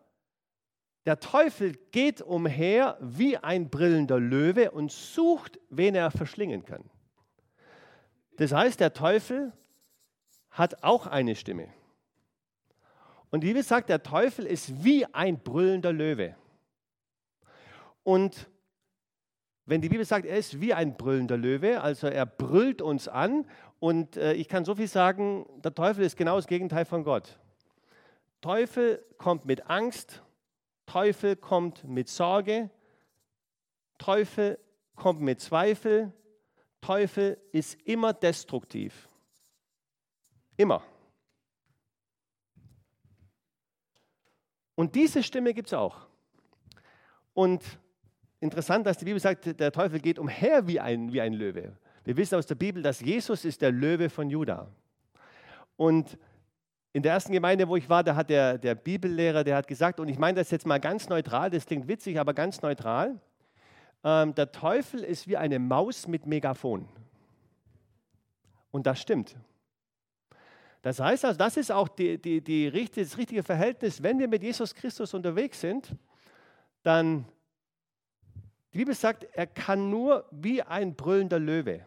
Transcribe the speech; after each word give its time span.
der 1.06 1.19
Teufel 1.19 1.74
geht 1.91 2.21
umher 2.21 2.98
wie 3.00 3.38
ein 3.38 3.69
brillender 3.69 4.19
Löwe 4.19 4.71
und 4.71 4.91
sucht, 4.91 5.60
wen 5.69 5.95
er 5.95 6.12
verschlingen 6.12 6.65
kann. 6.65 6.89
Das 8.38 8.52
heißt, 8.52 8.80
der 8.80 8.93
Teufel 8.93 9.54
hat 10.50 10.84
auch 10.84 11.08
eine 11.08 11.36
Stimme. 11.36 11.69
Und 13.30 13.41
die 13.41 13.48
Bibel 13.48 13.63
sagt, 13.63 13.89
der 13.89 14.02
Teufel 14.02 14.45
ist 14.45 14.84
wie 14.84 15.06
ein 15.13 15.39
brüllender 15.39 15.93
Löwe. 15.93 16.36
Und 18.04 18.50
wenn 19.65 19.82
die 19.82 19.89
Bibel 19.89 20.06
sagt, 20.06 20.26
er 20.26 20.38
ist 20.38 20.62
wie 20.62 20.74
ein 20.74 20.95
brüllender 20.95 21.38
Löwe, 21.38 21.82
also 21.82 22.08
er 22.08 22.26
brüllt 22.26 22.82
uns 22.82 23.08
an, 23.08 23.45
und 23.80 24.15
äh, 24.17 24.34
ich 24.34 24.48
kann 24.48 24.63
so 24.63 24.76
viel 24.76 24.88
sagen, 24.88 25.45
der 25.63 25.74
Teufel 25.74 26.06
ist 26.06 26.15
genau 26.15 26.38
das 26.38 26.48
Gegenteil 26.48 26.86
von 26.86 27.04
Gott. 27.04 27.38
Teufel 28.45 29.03
kommt 29.17 29.45
mit 29.45 29.71
Angst, 29.71 30.21
Teufel 30.86 31.36
kommt 31.36 31.84
mit 31.84 32.08
Sorge, 32.08 32.69
Teufel 33.97 34.60
kommt 34.95 35.19
mit 35.19 35.41
Zweifel, 35.41 36.13
Teufel 36.79 37.39
ist 37.51 37.73
immer 37.86 38.13
destruktiv. 38.13 39.10
Immer. 40.58 40.84
Und 44.75 44.93
diese 44.93 45.23
Stimme 45.23 45.55
gibt 45.55 45.69
es 45.69 45.73
auch. 45.73 46.05
Und 47.34 47.63
interessant, 48.41 48.86
dass 48.86 48.99
die 48.99 49.05
Bibel 49.05 49.19
sagt, 49.19 49.60
der 49.60 49.71
Teufel 49.71 49.99
geht 49.99 50.19
umher 50.19 50.67
wie 50.67 50.79
ein, 50.79 51.12
wie 51.12 51.21
ein 51.21 51.34
Löwe. 51.34 51.75
Wir 52.03 52.15
wissen 52.15 52.36
aus 52.36 52.45
der 52.45 52.53
Bibel, 52.53 52.84
dass 52.84 52.99
Jesus 52.99 53.43
ist 53.43 53.63
der 53.63 53.71
Löwe 53.71 54.08
von 54.08 54.29
Juda. 54.29 54.71
Und 55.77 56.19
in 56.95 57.03
der 57.03 57.12
ersten 57.12 57.34
Gemeinde, 57.34 57.67
wo 57.67 57.75
ich 57.75 57.89
war, 57.89 58.05
da 58.05 58.15
hat 58.15 58.29
der, 58.29 58.58
der 58.58 58.73
Bibellehrer, 58.73 59.43
der 59.43 59.58
hat 59.58 59.67
gesagt, 59.67 59.99
und 59.99 60.08
ich 60.08 60.17
meine 60.17 60.39
das 60.39 60.49
jetzt 60.49 60.65
mal 60.65 60.79
ganz 60.79 61.10
neutral, 61.10 61.49
das 61.49 61.65
klingt 61.65 61.89
witzig, 61.89 62.17
aber 62.17 62.34
ganz 62.34 62.62
neutral, 62.62 63.19
ähm, 64.05 64.34
der 64.34 64.53
Teufel 64.53 65.03
ist 65.03 65.27
wie 65.27 65.36
eine 65.36 65.60
Maus 65.60 66.08
mit 66.08 66.25
Megafon. 66.25 66.88
Und 68.71 68.88
das 68.88 69.01
stimmt. 69.01 69.36
Das 70.84 71.01
heißt 71.01 71.25
also, 71.25 71.38
das 71.38 71.58
ist 71.58 71.69
auch 71.69 71.89
die, 71.89 72.17
die, 72.17 72.39
die, 72.39 72.89
das 72.95 73.17
richtige 73.17 73.43
Verhältnis, 73.43 74.01
wenn 74.01 74.17
wir 74.17 74.29
mit 74.29 74.41
Jesus 74.41 74.73
Christus 74.73 75.13
unterwegs 75.13 75.60
sind, 75.60 75.93
dann, 76.81 77.25
die 78.71 78.77
Bibel 78.77 78.95
sagt, 78.95 79.25
er 79.34 79.47
kann 79.47 79.89
nur 79.89 80.29
wie 80.31 80.62
ein 80.62 80.95
brüllender 80.95 81.39
Löwe. 81.39 81.86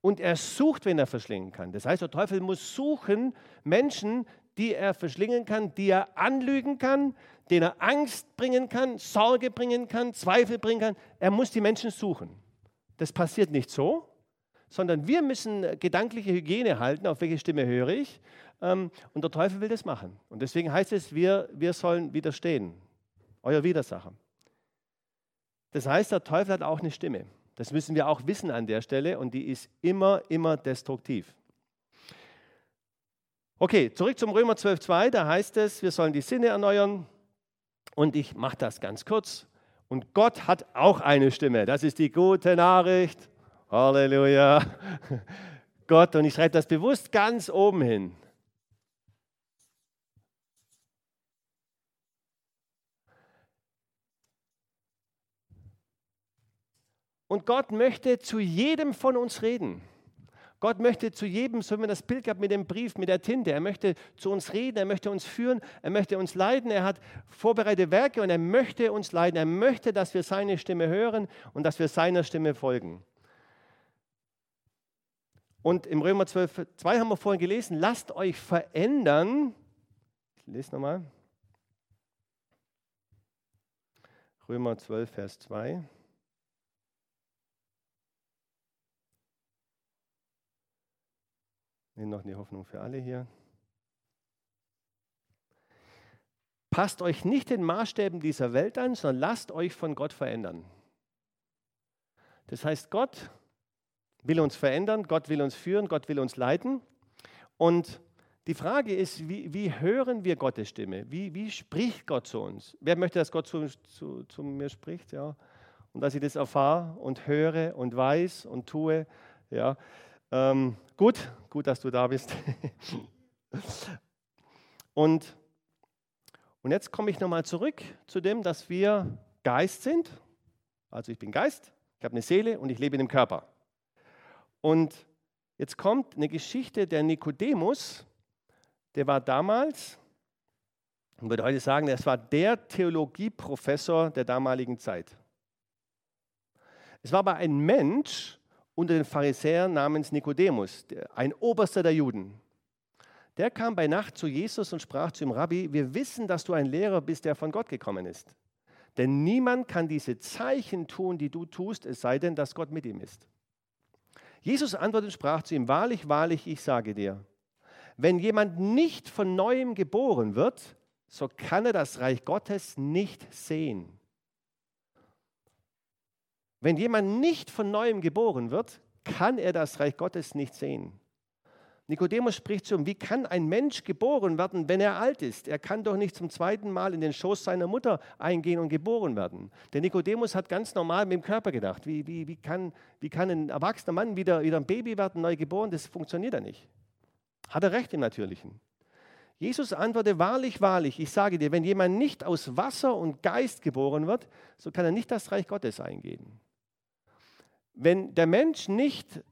Und 0.00 0.20
er 0.20 0.36
sucht, 0.36 0.84
wen 0.84 0.98
er 0.98 1.06
verschlingen 1.06 1.50
kann. 1.50 1.72
Das 1.72 1.84
heißt, 1.84 2.02
der 2.02 2.10
Teufel 2.10 2.40
muss 2.40 2.74
suchen 2.74 3.34
Menschen, 3.64 4.26
die 4.56 4.74
er 4.74 4.94
verschlingen 4.94 5.44
kann, 5.44 5.74
die 5.74 5.90
er 5.90 6.16
anlügen 6.16 6.78
kann, 6.78 7.14
denen 7.50 7.62
er 7.62 7.82
Angst 7.82 8.36
bringen 8.36 8.68
kann, 8.68 8.98
Sorge 8.98 9.50
bringen 9.50 9.88
kann, 9.88 10.12
Zweifel 10.12 10.58
bringen 10.58 10.80
kann. 10.80 10.96
Er 11.18 11.30
muss 11.30 11.50
die 11.50 11.60
Menschen 11.60 11.90
suchen. 11.90 12.30
Das 12.96 13.12
passiert 13.12 13.50
nicht 13.50 13.70
so, 13.70 14.08
sondern 14.68 15.06
wir 15.06 15.22
müssen 15.22 15.78
gedankliche 15.78 16.32
Hygiene 16.32 16.78
halten, 16.78 17.06
auf 17.06 17.20
welche 17.20 17.38
Stimme 17.38 17.66
höre 17.66 17.88
ich. 17.88 18.20
Ähm, 18.60 18.90
und 19.14 19.22
der 19.22 19.30
Teufel 19.30 19.60
will 19.60 19.68
das 19.68 19.84
machen. 19.84 20.18
Und 20.28 20.42
deswegen 20.42 20.72
heißt 20.72 20.92
es, 20.92 21.14
wir, 21.14 21.48
wir 21.52 21.72
sollen 21.72 22.12
widerstehen. 22.12 22.74
Euer 23.42 23.62
Widersacher. 23.62 24.12
Das 25.70 25.86
heißt, 25.86 26.12
der 26.12 26.24
Teufel 26.24 26.54
hat 26.54 26.62
auch 26.62 26.80
eine 26.80 26.90
Stimme. 26.90 27.24
Das 27.58 27.72
müssen 27.72 27.96
wir 27.96 28.06
auch 28.06 28.20
wissen 28.24 28.52
an 28.52 28.68
der 28.68 28.82
Stelle 28.82 29.18
und 29.18 29.34
die 29.34 29.48
ist 29.48 29.68
immer, 29.80 30.22
immer 30.28 30.56
destruktiv. 30.56 31.34
Okay, 33.58 33.92
zurück 33.92 34.16
zum 34.16 34.30
Römer 34.30 34.52
12.2, 34.52 35.10
da 35.10 35.26
heißt 35.26 35.56
es, 35.56 35.82
wir 35.82 35.90
sollen 35.90 36.12
die 36.12 36.20
Sinne 36.20 36.46
erneuern 36.46 37.04
und 37.96 38.14
ich 38.14 38.36
mache 38.36 38.56
das 38.56 38.80
ganz 38.80 39.04
kurz. 39.04 39.48
Und 39.88 40.14
Gott 40.14 40.46
hat 40.46 40.66
auch 40.72 41.00
eine 41.00 41.32
Stimme, 41.32 41.66
das 41.66 41.82
ist 41.82 41.98
die 41.98 42.12
gute 42.12 42.54
Nachricht. 42.54 43.28
Halleluja. 43.72 44.64
Gott, 45.88 46.14
und 46.14 46.26
ich 46.26 46.34
schreibe 46.34 46.52
das 46.52 46.66
bewusst 46.66 47.10
ganz 47.10 47.50
oben 47.50 47.82
hin. 47.82 48.14
Und 57.28 57.46
Gott 57.46 57.70
möchte 57.70 58.18
zu 58.18 58.38
jedem 58.38 58.94
von 58.94 59.16
uns 59.16 59.42
reden. 59.42 59.82
Gott 60.60 60.80
möchte 60.80 61.12
zu 61.12 61.24
jedem, 61.24 61.62
so 61.62 61.76
wie 61.76 61.80
man 61.80 61.88
das 61.88 62.02
Bild 62.02 62.24
gehabt 62.24 62.40
mit 62.40 62.50
dem 62.50 62.66
Brief, 62.66 62.96
mit 62.98 63.08
der 63.08 63.22
Tinte, 63.22 63.52
er 63.52 63.60
möchte 63.60 63.94
zu 64.16 64.32
uns 64.32 64.52
reden, 64.52 64.76
er 64.78 64.86
möchte 64.86 65.08
uns 65.08 65.24
führen, 65.24 65.60
er 65.82 65.90
möchte 65.90 66.18
uns 66.18 66.34
leiden, 66.34 66.72
er 66.72 66.82
hat 66.82 67.00
vorbereitete 67.28 67.92
Werke 67.92 68.22
und 68.22 68.30
er 68.30 68.38
möchte 68.38 68.90
uns 68.90 69.12
leiden, 69.12 69.36
er 69.36 69.46
möchte, 69.46 69.92
dass 69.92 70.14
wir 70.14 70.24
seine 70.24 70.58
Stimme 70.58 70.88
hören 70.88 71.28
und 71.52 71.62
dass 71.62 71.78
wir 71.78 71.86
seiner 71.86 72.24
Stimme 72.24 72.54
folgen. 72.54 73.04
Und 75.62 75.86
im 75.86 76.02
Römer 76.02 76.26
12, 76.26 76.66
2 76.76 76.98
haben 76.98 77.08
wir 77.08 77.16
vorhin 77.16 77.40
gelesen, 77.40 77.78
lasst 77.78 78.10
euch 78.10 78.36
verändern. 78.36 79.54
Ich 80.34 80.46
lese 80.46 80.72
nochmal. 80.72 81.04
Römer 84.48 84.76
12, 84.76 85.10
Vers 85.10 85.38
2. 85.40 85.84
Nehmen 91.98 92.12
noch 92.12 92.22
die 92.22 92.36
Hoffnung 92.36 92.64
für 92.64 92.80
alle 92.80 92.98
hier. 92.98 93.26
Passt 96.70 97.02
euch 97.02 97.24
nicht 97.24 97.50
den 97.50 97.64
Maßstäben 97.64 98.20
dieser 98.20 98.52
Welt 98.52 98.78
an, 98.78 98.94
sondern 98.94 99.18
lasst 99.18 99.50
euch 99.50 99.74
von 99.74 99.96
Gott 99.96 100.12
verändern. 100.12 100.64
Das 102.46 102.64
heißt, 102.64 102.92
Gott 102.92 103.32
will 104.22 104.38
uns 104.38 104.54
verändern, 104.54 105.08
Gott 105.08 105.28
will 105.28 105.42
uns 105.42 105.56
führen, 105.56 105.88
Gott 105.88 106.08
will 106.08 106.20
uns 106.20 106.36
leiten. 106.36 106.82
Und 107.56 108.00
die 108.46 108.54
Frage 108.54 108.94
ist, 108.94 109.28
wie, 109.28 109.52
wie 109.52 109.72
hören 109.72 110.24
wir 110.24 110.36
Gottes 110.36 110.68
Stimme? 110.68 111.04
Wie, 111.10 111.34
wie, 111.34 111.50
spricht 111.50 112.06
Gott 112.06 112.28
zu 112.28 112.40
uns? 112.40 112.76
Wer 112.80 112.94
möchte, 112.94 113.18
dass 113.18 113.32
Gott 113.32 113.48
zu, 113.48 113.66
zu, 113.66 114.22
zu 114.22 114.44
mir 114.44 114.68
spricht? 114.68 115.10
Ja? 115.10 115.34
Und 115.92 116.00
dass 116.02 116.14
ich 116.14 116.20
das 116.20 116.36
erfahre 116.36 116.96
und 117.00 117.26
höre 117.26 117.76
und 117.76 117.96
weiß 117.96 118.46
und 118.46 118.68
tue. 118.68 119.04
Ja? 119.50 119.76
Ähm, 120.30 120.76
gut, 120.96 121.30
gut, 121.48 121.66
dass 121.66 121.80
du 121.80 121.90
da 121.90 122.06
bist. 122.06 122.34
und, 124.94 125.36
und 126.62 126.70
jetzt 126.70 126.90
komme 126.90 127.10
ich 127.10 127.18
nochmal 127.18 127.46
zurück 127.46 127.82
zu 128.06 128.20
dem, 128.20 128.42
dass 128.42 128.68
wir 128.68 129.18
Geist 129.42 129.82
sind. 129.82 130.10
Also 130.90 131.12
ich 131.12 131.18
bin 131.18 131.32
Geist, 131.32 131.72
ich 131.98 132.04
habe 132.04 132.12
eine 132.12 132.22
Seele 132.22 132.58
und 132.58 132.68
ich 132.68 132.78
lebe 132.78 132.96
in 132.96 132.98
dem 132.98 133.08
Körper. 133.08 133.48
Und 134.60 134.94
jetzt 135.56 135.78
kommt 135.78 136.16
eine 136.16 136.28
Geschichte 136.28 136.86
der 136.86 137.02
Nikodemus, 137.02 138.04
der 138.94 139.06
war 139.06 139.20
damals, 139.20 139.98
ich 141.16 141.28
würde 141.28 141.42
heute 141.42 141.60
sagen, 141.60 141.88
es 141.88 142.04
war 142.04 142.18
der 142.18 142.68
Theologieprofessor 142.68 144.10
der 144.10 144.24
damaligen 144.24 144.78
Zeit. 144.78 145.16
Es 147.02 147.12
war 147.12 147.20
aber 147.20 147.36
ein 147.36 147.58
Mensch 147.58 148.37
unter 148.78 148.94
den 148.94 149.04
Pharisäern 149.04 149.72
namens 149.72 150.12
Nikodemus, 150.12 150.86
ein 151.16 151.32
Oberster 151.40 151.82
der 151.82 151.92
Juden. 151.92 152.32
Der 153.36 153.50
kam 153.50 153.74
bei 153.74 153.88
Nacht 153.88 154.16
zu 154.16 154.28
Jesus 154.28 154.72
und 154.72 154.80
sprach 154.80 155.10
zu 155.10 155.24
ihm, 155.24 155.32
Rabbi, 155.32 155.72
wir 155.72 155.94
wissen, 155.94 156.28
dass 156.28 156.44
du 156.44 156.52
ein 156.52 156.66
Lehrer 156.66 157.00
bist, 157.00 157.24
der 157.24 157.34
von 157.34 157.50
Gott 157.50 157.68
gekommen 157.68 158.06
ist. 158.06 158.36
Denn 158.96 159.24
niemand 159.24 159.66
kann 159.66 159.88
diese 159.88 160.20
Zeichen 160.20 160.86
tun, 160.86 161.18
die 161.18 161.28
du 161.28 161.44
tust, 161.44 161.86
es 161.86 162.00
sei 162.00 162.20
denn, 162.20 162.36
dass 162.36 162.54
Gott 162.54 162.70
mit 162.70 162.86
ihm 162.86 163.00
ist. 163.00 163.26
Jesus 164.42 164.76
antwortete 164.76 165.08
und 165.08 165.12
sprach 165.12 165.42
zu 165.42 165.56
ihm, 165.56 165.66
wahrlich, 165.66 166.08
wahrlich, 166.08 166.46
ich 166.46 166.60
sage 166.60 166.94
dir, 166.94 167.24
wenn 167.96 168.20
jemand 168.20 168.60
nicht 168.60 169.08
von 169.08 169.34
neuem 169.34 169.74
geboren 169.74 170.36
wird, 170.36 170.76
so 171.08 171.26
kann 171.26 171.66
er 171.66 171.72
das 171.72 171.98
Reich 171.98 172.24
Gottes 172.24 172.78
nicht 172.78 173.26
sehen. 173.34 173.97
Wenn 176.60 176.76
jemand 176.76 177.20
nicht 177.20 177.50
von 177.50 177.70
neuem 177.70 178.00
geboren 178.00 178.50
wird, 178.50 178.80
kann 179.04 179.38
er 179.38 179.52
das 179.52 179.80
Reich 179.80 179.96
Gottes 179.96 180.34
nicht 180.34 180.54
sehen. 180.54 180.92
Nikodemus 181.90 182.34
spricht 182.34 182.66
zu 182.66 182.74
ihm, 182.74 182.84
wie 182.84 182.94
kann 182.94 183.24
ein 183.24 183.46
Mensch 183.46 183.82
geboren 183.82 184.36
werden, 184.36 184.68
wenn 184.68 184.80
er 184.80 184.96
alt 185.00 185.22
ist? 185.22 185.48
Er 185.48 185.58
kann 185.58 185.82
doch 185.82 185.96
nicht 185.96 186.14
zum 186.14 186.28
zweiten 186.28 186.70
Mal 186.70 186.92
in 186.92 187.00
den 187.00 187.14
Schoß 187.14 187.44
seiner 187.44 187.66
Mutter 187.66 187.98
eingehen 188.18 188.58
und 188.58 188.68
geboren 188.68 189.16
werden. 189.16 189.50
Der 189.72 189.80
Nikodemus 189.80 190.34
hat 190.34 190.50
ganz 190.50 190.74
normal 190.74 191.06
mit 191.06 191.14
dem 191.14 191.22
Körper 191.22 191.50
gedacht. 191.50 191.86
Wie, 191.86 192.06
wie, 192.06 192.28
wie, 192.28 192.36
kann, 192.36 192.74
wie 193.00 193.08
kann 193.08 193.30
ein 193.30 193.48
erwachsener 193.48 193.94
Mann 193.94 194.16
wieder, 194.16 194.42
wieder 194.42 194.58
ein 194.58 194.66
Baby 194.66 194.98
werden, 194.98 195.22
neu 195.22 195.34
geboren? 195.34 195.70
Das 195.70 195.86
funktioniert 195.86 196.34
ja 196.34 196.40
nicht. 196.40 196.68
Hat 197.48 197.64
er 197.64 197.72
recht 197.72 197.94
im 197.94 198.00
Natürlichen. 198.00 198.60
Jesus 199.38 199.72
antwortete, 199.72 200.18
wahrlich, 200.18 200.60
wahrlich, 200.60 201.00
ich 201.00 201.10
sage 201.10 201.38
dir, 201.38 201.52
wenn 201.52 201.64
jemand 201.64 201.96
nicht 201.96 202.22
aus 202.22 202.54
Wasser 202.54 202.94
und 202.94 203.22
Geist 203.22 203.62
geboren 203.62 204.06
wird, 204.06 204.28
so 204.58 204.70
kann 204.70 204.84
er 204.84 204.90
nicht 204.90 205.10
das 205.10 205.32
Reich 205.32 205.46
Gottes 205.46 205.80
eingehen. 205.80 206.38
Wenn 207.80 208.12
der 208.12 208.26
Mensch 208.26 208.68
nicht 208.68 209.22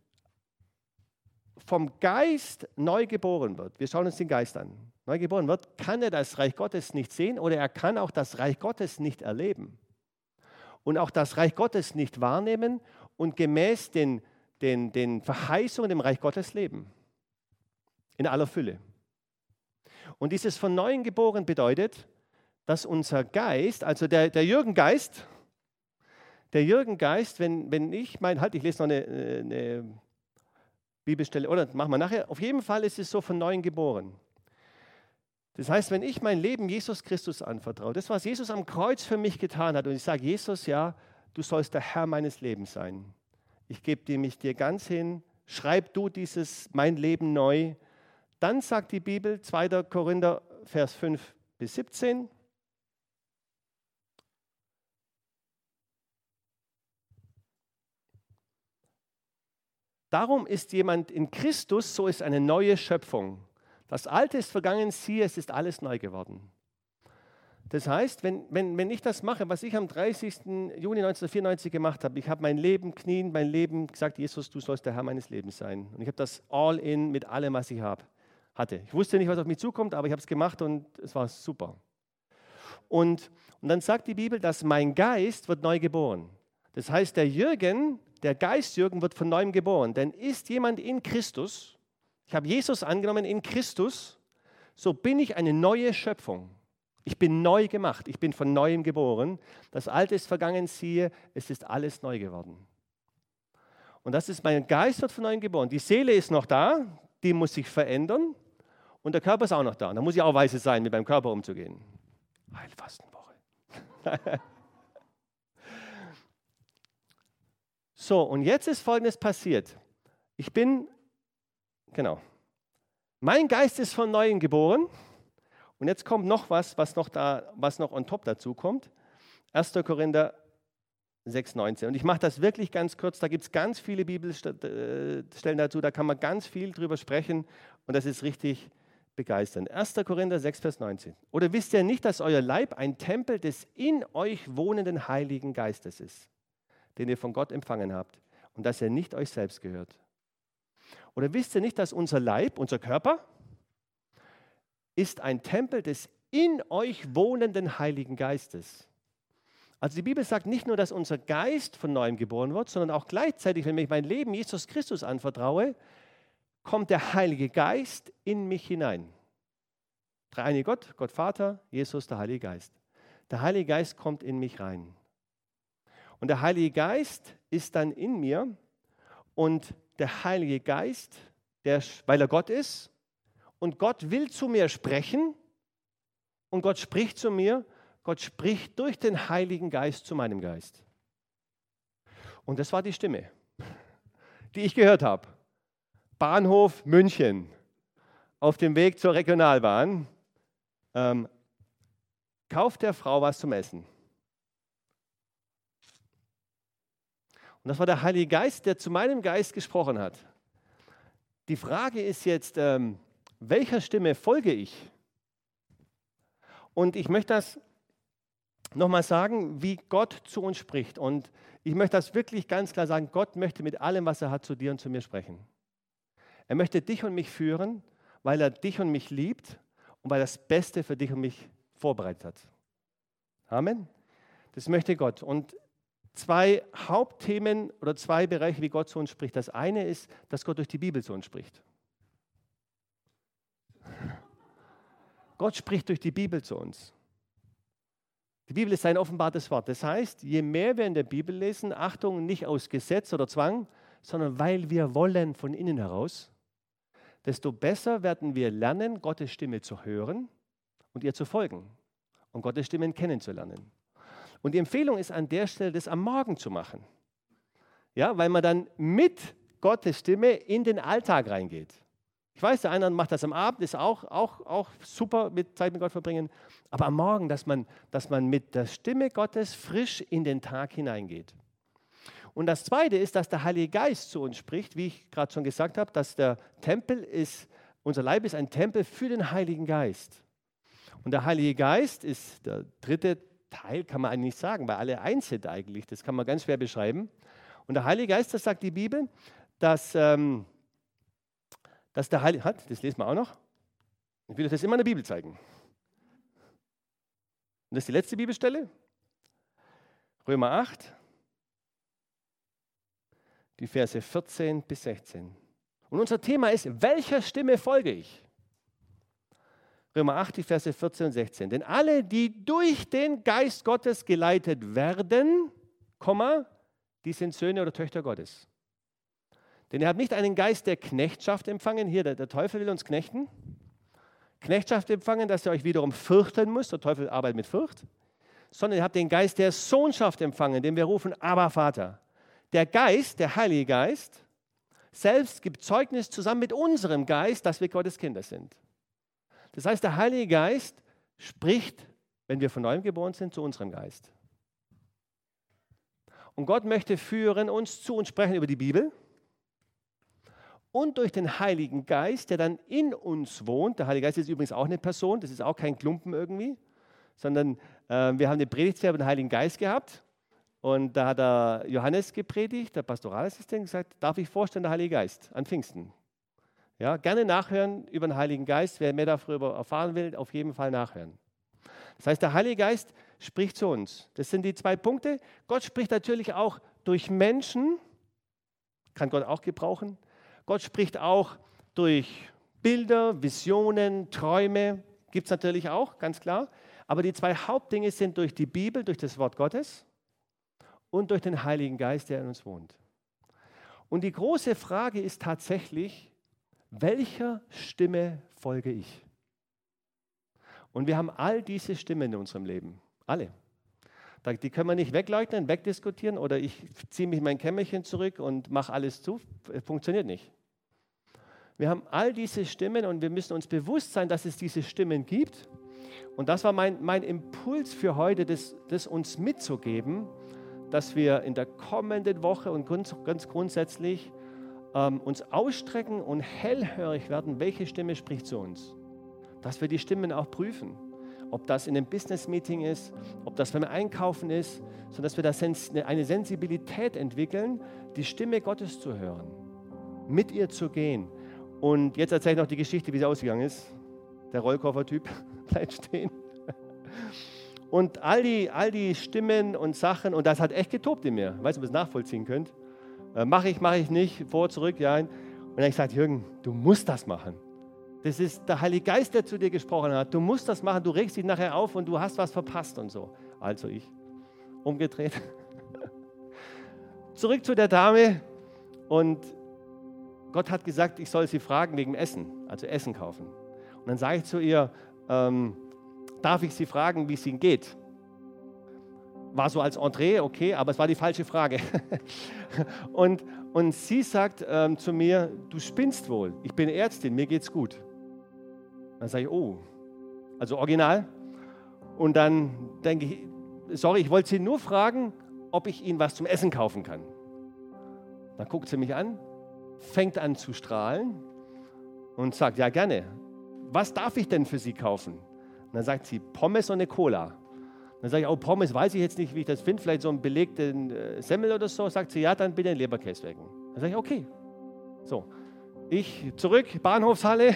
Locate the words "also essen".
482.48-482.92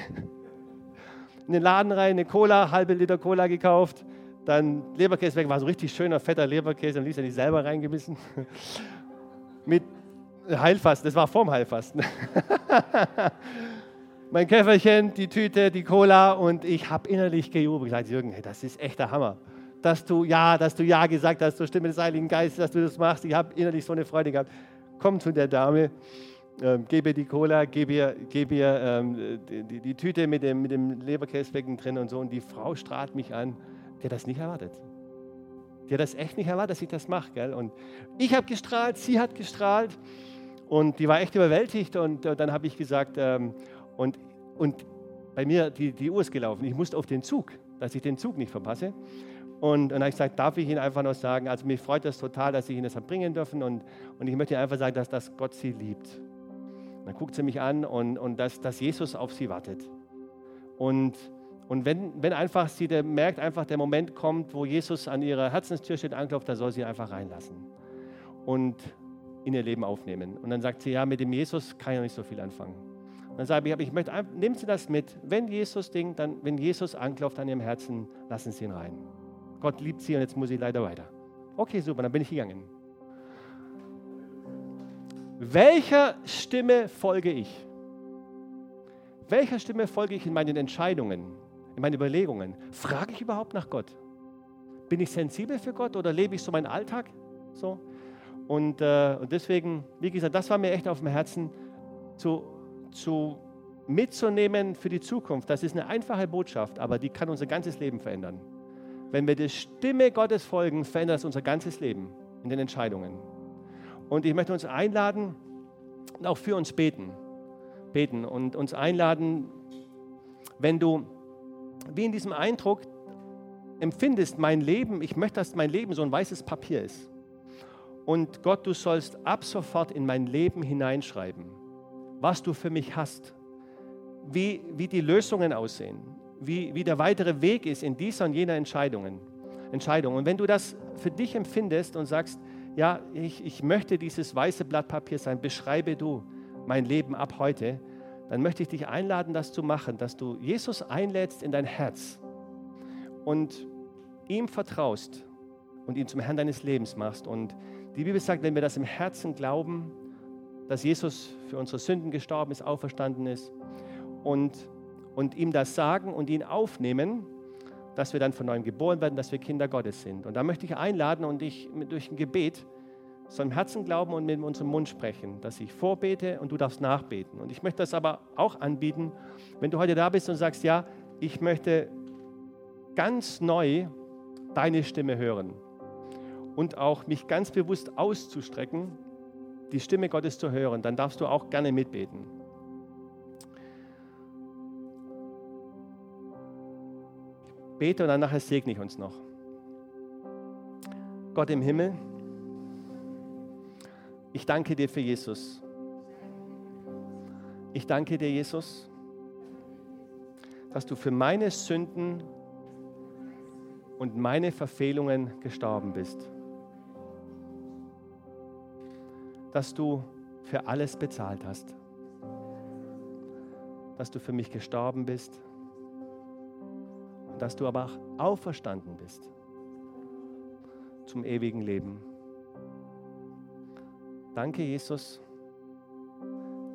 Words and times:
in 1.47 1.53
den 1.53 1.62
Laden 1.62 1.93
rein, 1.93 2.12
eine 2.12 2.24
Cola, 2.24 2.70
halbe 2.70 2.95
Liter 2.95 3.18
Cola 3.18 3.49
gekauft, 3.49 4.05
dann 4.45 4.82
Leberkäse 4.97 5.36
weg, 5.36 5.49
war 5.49 5.59
so 5.59 5.66
richtig 5.66 5.93
schöner, 5.93 6.20
fetter 6.20 6.47
Leberkäse, 6.47 6.95
dann 6.95 7.05
ließ 7.05 7.18
er 7.18 7.24
nicht 7.24 7.34
selber 7.34 7.64
reingebissen. 7.64 8.16
Mit 9.66 9.82
Heilfasten, 10.49 11.09
das 11.09 11.14
war 11.14 11.26
vorm 11.26 11.51
Heilfasten. 11.51 12.03
mein 14.30 14.47
Käferchen, 14.47 15.12
die 15.12 15.28
Tüte, 15.28 15.70
die 15.70 15.82
Cola 15.82 16.32
und 16.32 16.64
ich 16.64 16.88
habe 16.88 17.09
innerlich 17.09 17.51
gejubelt. 17.51 17.88
Ich 17.88 17.93
gesagt, 17.93 18.11
Jürgen, 18.11 18.32
hey, 18.32 18.43
das 18.43 18.62
ist 18.62 18.80
echt 18.80 18.99
der 18.99 19.11
Hammer. 19.11 19.36
Dass 19.82 20.04
du 20.04 20.24
ja, 20.24 20.58
dass 20.58 20.74
du 20.74 20.84
ja 20.84 21.06
gesagt 21.06 21.40
hast 21.42 21.56
zur 21.56 21.66
Stimme 21.66 21.88
des 21.88 21.98
Heiligen 21.98 22.28
Geistes, 22.28 22.58
dass 22.58 22.70
du 22.70 22.82
das 22.82 22.98
machst. 22.98 23.24
Ich 23.24 23.34
habe 23.34 23.54
innerlich 23.54 23.84
so 23.84 23.92
eine 23.92 24.04
Freude 24.04 24.32
gehabt. 24.32 24.50
Komm 24.98 25.18
zu 25.18 25.32
der 25.32 25.48
Dame, 25.48 25.90
ähm, 26.62 26.84
gebe 26.86 27.14
die 27.14 27.24
Cola, 27.24 27.64
gebe 27.64 27.94
ihr, 27.94 28.14
gebe 28.28 28.54
ihr 28.56 28.80
ähm, 28.82 29.40
die, 29.48 29.80
die, 29.80 29.94
Tüte 29.94 30.26
mit 30.26 30.42
dem, 30.42 30.60
mit 30.60 30.70
dem 30.70 31.00
Leberkäsbecken 31.00 31.76
drin 31.78 31.96
und 31.96 32.10
so. 32.10 32.18
Und 32.18 32.30
die 32.30 32.40
Frau 32.40 32.74
strahlt 32.74 33.14
mich 33.14 33.34
an. 33.34 33.56
Hat 34.02 34.12
das 34.12 34.26
nicht 34.26 34.38
erwartet. 34.38 34.72
Hat 35.90 36.00
das 36.00 36.14
echt 36.14 36.36
nicht 36.36 36.48
erwartet, 36.48 36.72
dass 36.72 36.82
ich 36.82 36.88
das 36.88 37.08
mache. 37.08 37.56
Und 37.56 37.72
ich 38.18 38.34
habe 38.34 38.46
gestrahlt, 38.46 38.98
sie 38.98 39.18
hat 39.18 39.34
gestrahlt. 39.34 39.90
Und 40.68 40.98
die 41.00 41.08
war 41.08 41.20
echt 41.20 41.34
überwältigt 41.34 41.96
und 41.96 42.24
äh, 42.24 42.36
dann 42.36 42.52
habe 42.52 42.68
ich 42.68 42.76
gesagt, 42.76 43.16
ähm, 43.18 43.54
und, 43.96 44.20
und 44.56 44.86
bei 45.34 45.44
mir, 45.44 45.68
die, 45.68 45.90
die 45.92 46.08
Uhr 46.10 46.20
ist 46.20 46.30
gelaufen, 46.30 46.64
ich 46.64 46.76
musste 46.76 46.96
auf 46.96 47.06
den 47.06 47.24
Zug, 47.24 47.52
dass 47.80 47.94
ich 47.96 48.02
den 48.02 48.16
Zug 48.16 48.38
nicht 48.38 48.52
verpasse. 48.52 48.94
Und, 49.61 49.70
und 49.70 49.88
dann 49.90 50.00
habe 50.00 50.08
ich 50.08 50.14
gesagt, 50.14 50.38
darf 50.38 50.56
ich 50.56 50.68
Ihnen 50.68 50.78
einfach 50.78 51.02
noch 51.02 51.14
sagen, 51.14 51.48
also 51.48 51.66
mich 51.66 51.80
freut 51.80 52.04
das 52.04 52.18
total, 52.18 52.52
dass 52.52 52.68
ich 52.68 52.76
Ihnen 52.76 52.84
das 52.84 52.96
habe 52.96 53.06
bringen 53.06 53.34
dürfen 53.34 53.62
und, 53.62 53.82
und 54.18 54.26
ich 54.26 54.34
möchte 54.34 54.54
Ihnen 54.54 54.62
einfach 54.62 54.78
sagen, 54.78 54.94
dass, 54.94 55.08
dass 55.08 55.36
Gott 55.36 55.54
Sie 55.54 55.72
liebt. 55.72 56.08
dann 57.04 57.14
guckt 57.14 57.34
sie 57.34 57.42
mich 57.42 57.61
an 57.61 57.84
und, 57.84 58.18
und 58.18 58.38
dass, 58.38 58.61
dass 58.61 58.80
Jesus 58.80 59.14
auf 59.14 59.32
sie 59.32 59.48
wartet. 59.48 59.88
Und, 60.78 61.16
und 61.68 61.84
wenn, 61.84 62.22
wenn 62.22 62.32
einfach 62.32 62.68
sie 62.68 62.88
der, 62.88 63.02
merkt, 63.02 63.38
einfach 63.38 63.66
der 63.66 63.76
Moment 63.76 64.14
kommt, 64.14 64.54
wo 64.54 64.64
Jesus 64.64 65.08
an 65.08 65.20
ihrer 65.20 65.50
Herzenstür 65.50 65.96
steht, 65.98 66.14
anklopft, 66.14 66.48
dann 66.48 66.56
soll 66.56 66.72
sie 66.72 66.84
einfach 66.84 67.11
reinlassen. 67.11 67.56
Und 68.46 68.76
in 69.44 69.54
ihr 69.54 69.62
Leben 69.62 69.84
aufnehmen. 69.84 70.36
Und 70.38 70.50
dann 70.50 70.61
sagt 70.61 70.82
sie, 70.82 70.92
ja, 70.92 71.04
mit 71.04 71.20
dem 71.20 71.32
Jesus 71.32 71.76
kann 71.76 71.92
ich 71.92 71.98
noch 71.98 72.02
nicht 72.04 72.14
so 72.14 72.22
viel 72.22 72.40
anfangen. 72.40 72.74
Und 73.28 73.38
dann 73.38 73.46
sage 73.46 73.70
ich, 73.70 73.78
ich 73.80 73.92
möchte, 73.92 74.12
nehmen 74.34 74.54
Sie 74.54 74.66
das 74.66 74.88
mit. 74.88 75.16
Wenn 75.22 75.48
Jesus 75.48 75.90
Ding, 75.90 76.16
dann, 76.16 76.36
wenn 76.42 76.58
Jesus 76.58 76.94
anklopft 76.94 77.38
an 77.38 77.48
Ihrem 77.48 77.61
Herzen, 77.61 78.08
lassen 78.28 78.52
Sie 78.52 78.64
ihn 78.64 78.72
rein. 78.72 78.92
Gott 79.61 79.80
liebt 79.80 80.00
Sie 80.00 80.14
und 80.14 80.20
jetzt 80.20 80.36
muss 80.36 80.50
ich 80.50 80.58
leider 80.58 80.82
weiter. 80.82 81.08
Okay, 81.56 81.80
super, 81.80 82.02
dann 82.02 82.12
bin 82.12 82.22
ich 82.22 82.30
gegangen. 82.30 82.64
Welcher 85.38 86.16
Stimme 86.24 86.88
folge 86.88 87.30
ich? 87.30 87.66
Welcher 89.28 89.58
Stimme 89.58 89.86
folge 89.86 90.14
ich 90.14 90.26
in 90.26 90.32
meinen 90.32 90.56
Entscheidungen, 90.56 91.24
in 91.76 91.82
meinen 91.82 91.94
Überlegungen? 91.94 92.56
Frage 92.72 93.12
ich 93.12 93.20
überhaupt 93.20 93.54
nach 93.54 93.70
Gott? 93.70 93.86
Bin 94.88 95.00
ich 95.00 95.11
sensibel 95.11 95.58
für 95.58 95.72
Gott 95.72 95.96
oder 95.96 96.12
lebe 96.12 96.34
ich 96.34 96.42
so 96.42 96.50
meinen 96.50 96.66
Alltag 96.66 97.11
so? 97.52 97.78
Und, 98.48 98.80
äh, 98.80 99.16
und 99.20 99.30
deswegen, 99.30 99.84
wie 100.00 100.11
gesagt, 100.11 100.34
das 100.34 100.50
war 100.50 100.58
mir 100.58 100.72
echt 100.72 100.88
auf 100.88 100.98
dem 100.98 101.06
Herzen 101.06 101.50
zu, 102.16 102.42
zu 102.90 103.38
mitzunehmen 103.86 104.74
für 104.74 104.88
die 104.88 105.00
Zukunft. 105.00 105.48
Das 105.48 105.62
ist 105.62 105.76
eine 105.76 105.86
einfache 105.86 106.26
Botschaft, 106.26 106.78
aber 106.78 106.98
die 106.98 107.11
kann 107.11 107.28
unser 107.28 107.46
ganzes 107.46 107.78
Leben 107.78 108.00
verändern. 108.00 108.40
Wenn 109.11 109.26
wir 109.26 109.34
der 109.34 109.48
Stimme 109.48 110.12
Gottes 110.12 110.44
folgen, 110.44 110.84
verändert 110.84 111.18
es 111.18 111.24
unser 111.24 111.42
ganzes 111.42 111.80
Leben 111.80 112.11
in 112.44 112.50
den 112.50 112.58
Entscheidungen. 112.58 113.18
Und 114.08 114.24
ich 114.24 114.34
möchte 114.34 114.52
uns 114.52 114.64
einladen 114.64 115.34
und 116.18 116.26
auch 116.26 116.38
für 116.38 116.56
uns 116.56 116.72
beten. 116.72 117.11
Beten 117.92 118.24
und 118.24 118.54
uns 118.54 118.72
einladen, 118.72 119.48
wenn 120.58 120.78
du 120.78 121.06
wie 121.94 122.04
in 122.04 122.12
diesem 122.12 122.32
Eindruck 122.32 122.82
empfindest, 123.80 124.38
mein 124.38 124.61
Leben, 124.61 125.02
ich 125.02 125.16
möchte, 125.16 125.36
dass 125.36 125.54
mein 125.54 125.70
Leben 125.70 125.94
so 125.94 126.02
ein 126.02 126.12
weißes 126.12 126.42
Papier 126.42 126.82
ist. 126.82 127.11
Und 128.04 128.42
Gott, 128.42 128.66
du 128.66 128.74
sollst 128.74 129.18
ab 129.26 129.44
sofort 129.44 129.90
in 129.90 130.06
mein 130.06 130.26
Leben 130.26 130.62
hineinschreiben, 130.62 131.46
was 132.20 132.42
du 132.42 132.52
für 132.52 132.70
mich 132.70 132.96
hast, 132.96 133.34
wie, 134.30 134.62
wie 134.74 134.88
die 134.88 135.00
Lösungen 135.00 135.52
aussehen, 135.52 135.98
wie, 136.41 136.74
wie 136.74 136.84
der 136.84 136.99
weitere 136.99 137.41
Weg 137.41 137.66
ist 137.66 137.82
in 137.82 137.97
dieser 137.97 138.24
und 138.24 138.32
jener 138.32 138.55
Entscheidungen, 138.55 139.20
Entscheidung. 139.72 140.14
Und 140.14 140.24
wenn 140.24 140.36
du 140.36 140.47
das 140.47 140.74
für 140.97 141.11
dich 141.11 141.34
empfindest 141.34 141.97
und 141.97 142.07
sagst, 142.07 142.41
ja, 142.76 143.01
ich, 143.14 143.45
ich 143.45 143.62
möchte 143.62 143.99
dieses 143.99 144.34
weiße 144.34 144.64
Blatt 144.64 144.88
Papier 144.88 145.18
sein, 145.18 145.41
beschreibe 145.41 145.97
du 145.97 146.22
mein 146.66 146.84
Leben 146.84 147.14
ab 147.14 147.34
heute, 147.38 147.78
dann 148.28 148.43
möchte 148.43 148.62
ich 148.62 148.68
dich 148.68 148.86
einladen, 148.86 149.34
das 149.34 149.53
zu 149.53 149.62
machen, 149.62 149.99
dass 149.99 150.16
du 150.16 150.36
Jesus 150.41 150.82
einlädst 150.82 151.43
in 151.43 151.51
dein 151.53 151.64
Herz 151.64 152.18
und 153.24 153.66
ihm 154.28 154.47
vertraust 154.47 155.24
und 155.86 155.99
ihn 155.99 156.07
zum 156.07 156.20
Herrn 156.20 156.36
deines 156.36 156.62
Lebens 156.62 156.97
machst. 156.97 157.26
Und 157.26 157.55
die 157.97 158.05
Bibel 158.05 158.20
sagt, 158.20 158.43
wenn 158.43 158.55
wir 158.55 158.62
das 158.62 158.76
im 158.76 158.84
Herzen 158.84 159.34
glauben, 159.34 159.91
dass 160.68 160.84
Jesus 160.84 161.34
für 161.49 161.59
unsere 161.59 161.80
Sünden 161.80 162.12
gestorben 162.12 162.53
ist, 162.53 162.62
auferstanden 162.62 163.26
ist 163.26 163.51
und, 164.22 164.68
und 165.14 165.36
ihm 165.36 165.52
das 165.52 165.74
sagen 165.74 166.12
und 166.12 166.30
ihn 166.30 166.42
aufnehmen, 166.42 167.26
dass 167.94 168.12
wir 168.12 168.20
dann 168.20 168.32
von 168.32 168.46
neuem 168.46 168.62
geboren 168.62 169.00
werden, 169.00 169.16
dass 169.16 169.32
wir 169.32 169.38
Kinder 169.38 169.68
Gottes 169.68 170.02
sind. 170.02 170.26
Und 170.26 170.34
da 170.34 170.42
möchte 170.42 170.64
ich 170.64 170.76
einladen 170.76 171.24
und 171.24 171.42
ich 171.42 171.68
durch 171.88 172.11
ein 172.11 172.16
Gebet 172.16 172.66
so 173.28 173.42
im 173.42 173.50
Herzen 173.50 173.84
glauben 173.84 174.12
und 174.12 174.26
mit 174.26 174.40
unserem 174.40 174.68
Mund 174.68 174.88
sprechen, 174.88 175.40
dass 175.40 175.61
ich 175.61 175.72
vorbete 175.72 176.40
und 176.40 176.50
du 176.50 176.56
darfst 176.56 176.80
nachbeten. 176.80 177.40
Und 177.40 177.52
ich 177.52 177.62
möchte 177.62 177.78
das 177.82 177.94
aber 177.94 178.20
auch 178.34 178.61
anbieten, 178.61 179.12
wenn 179.61 179.70
du 179.70 179.78
heute 179.78 179.94
da 179.94 180.08
bist 180.08 180.28
und 180.28 180.36
sagst, 180.36 180.64
ja, 180.64 180.84
ich 181.20 181.40
möchte 181.40 181.88
ganz 182.96 183.40
neu 183.40 183.86
deine 184.54 184.82
Stimme 184.82 185.16
hören 185.16 185.54
und 186.56 186.76
auch 186.76 187.06
mich 187.06 187.28
ganz 187.28 187.52
bewusst 187.52 187.96
auszustrecken, 187.96 188.98
die 189.72 189.80
Stimme 189.80 190.08
Gottes 190.08 190.38
zu 190.38 190.50
hören, 190.50 190.82
dann 190.82 190.96
darfst 190.96 191.20
du 191.20 191.26
auch 191.26 191.50
gerne 191.50 191.70
mitbeten. 191.70 192.39
Bete 197.80 198.02
und 198.02 198.08
dann 198.08 198.20
nachher 198.20 198.40
segne 198.40 198.72
ich 198.72 198.78
uns 198.78 198.98
noch. 198.98 199.14
Gott 201.32 201.48
im 201.48 201.62
Himmel, 201.62 201.94
ich 204.34 204.44
danke 204.44 204.76
dir 204.76 204.86
für 204.86 205.00
Jesus. 205.00 205.62
Ich 207.72 207.86
danke 207.86 208.18
dir, 208.18 208.30
Jesus, 208.30 208.86
dass 210.74 210.84
du 210.84 210.94
für 210.94 211.10
meine 211.10 211.50
Sünden 211.50 212.22
und 213.98 214.14
meine 214.14 214.52
Verfehlungen 214.52 215.40
gestorben 215.40 215.94
bist. 215.94 216.28
Dass 219.52 219.72
du 219.72 220.04
für 220.44 220.66
alles 220.66 220.96
bezahlt 220.96 221.46
hast. 221.46 221.74
Dass 223.96 224.10
du 224.10 224.20
für 224.20 224.32
mich 224.32 224.50
gestorben 224.50 225.06
bist. 225.06 225.40
Dass 227.41 227.57
du 227.57 227.66
aber 227.66 227.86
auch 227.86 227.99
auferstanden 228.18 228.97
bist 228.97 229.28
zum 231.07 231.24
ewigen 231.24 231.62
Leben. 231.62 232.01
Danke, 234.34 234.62
Jesus, 234.62 235.20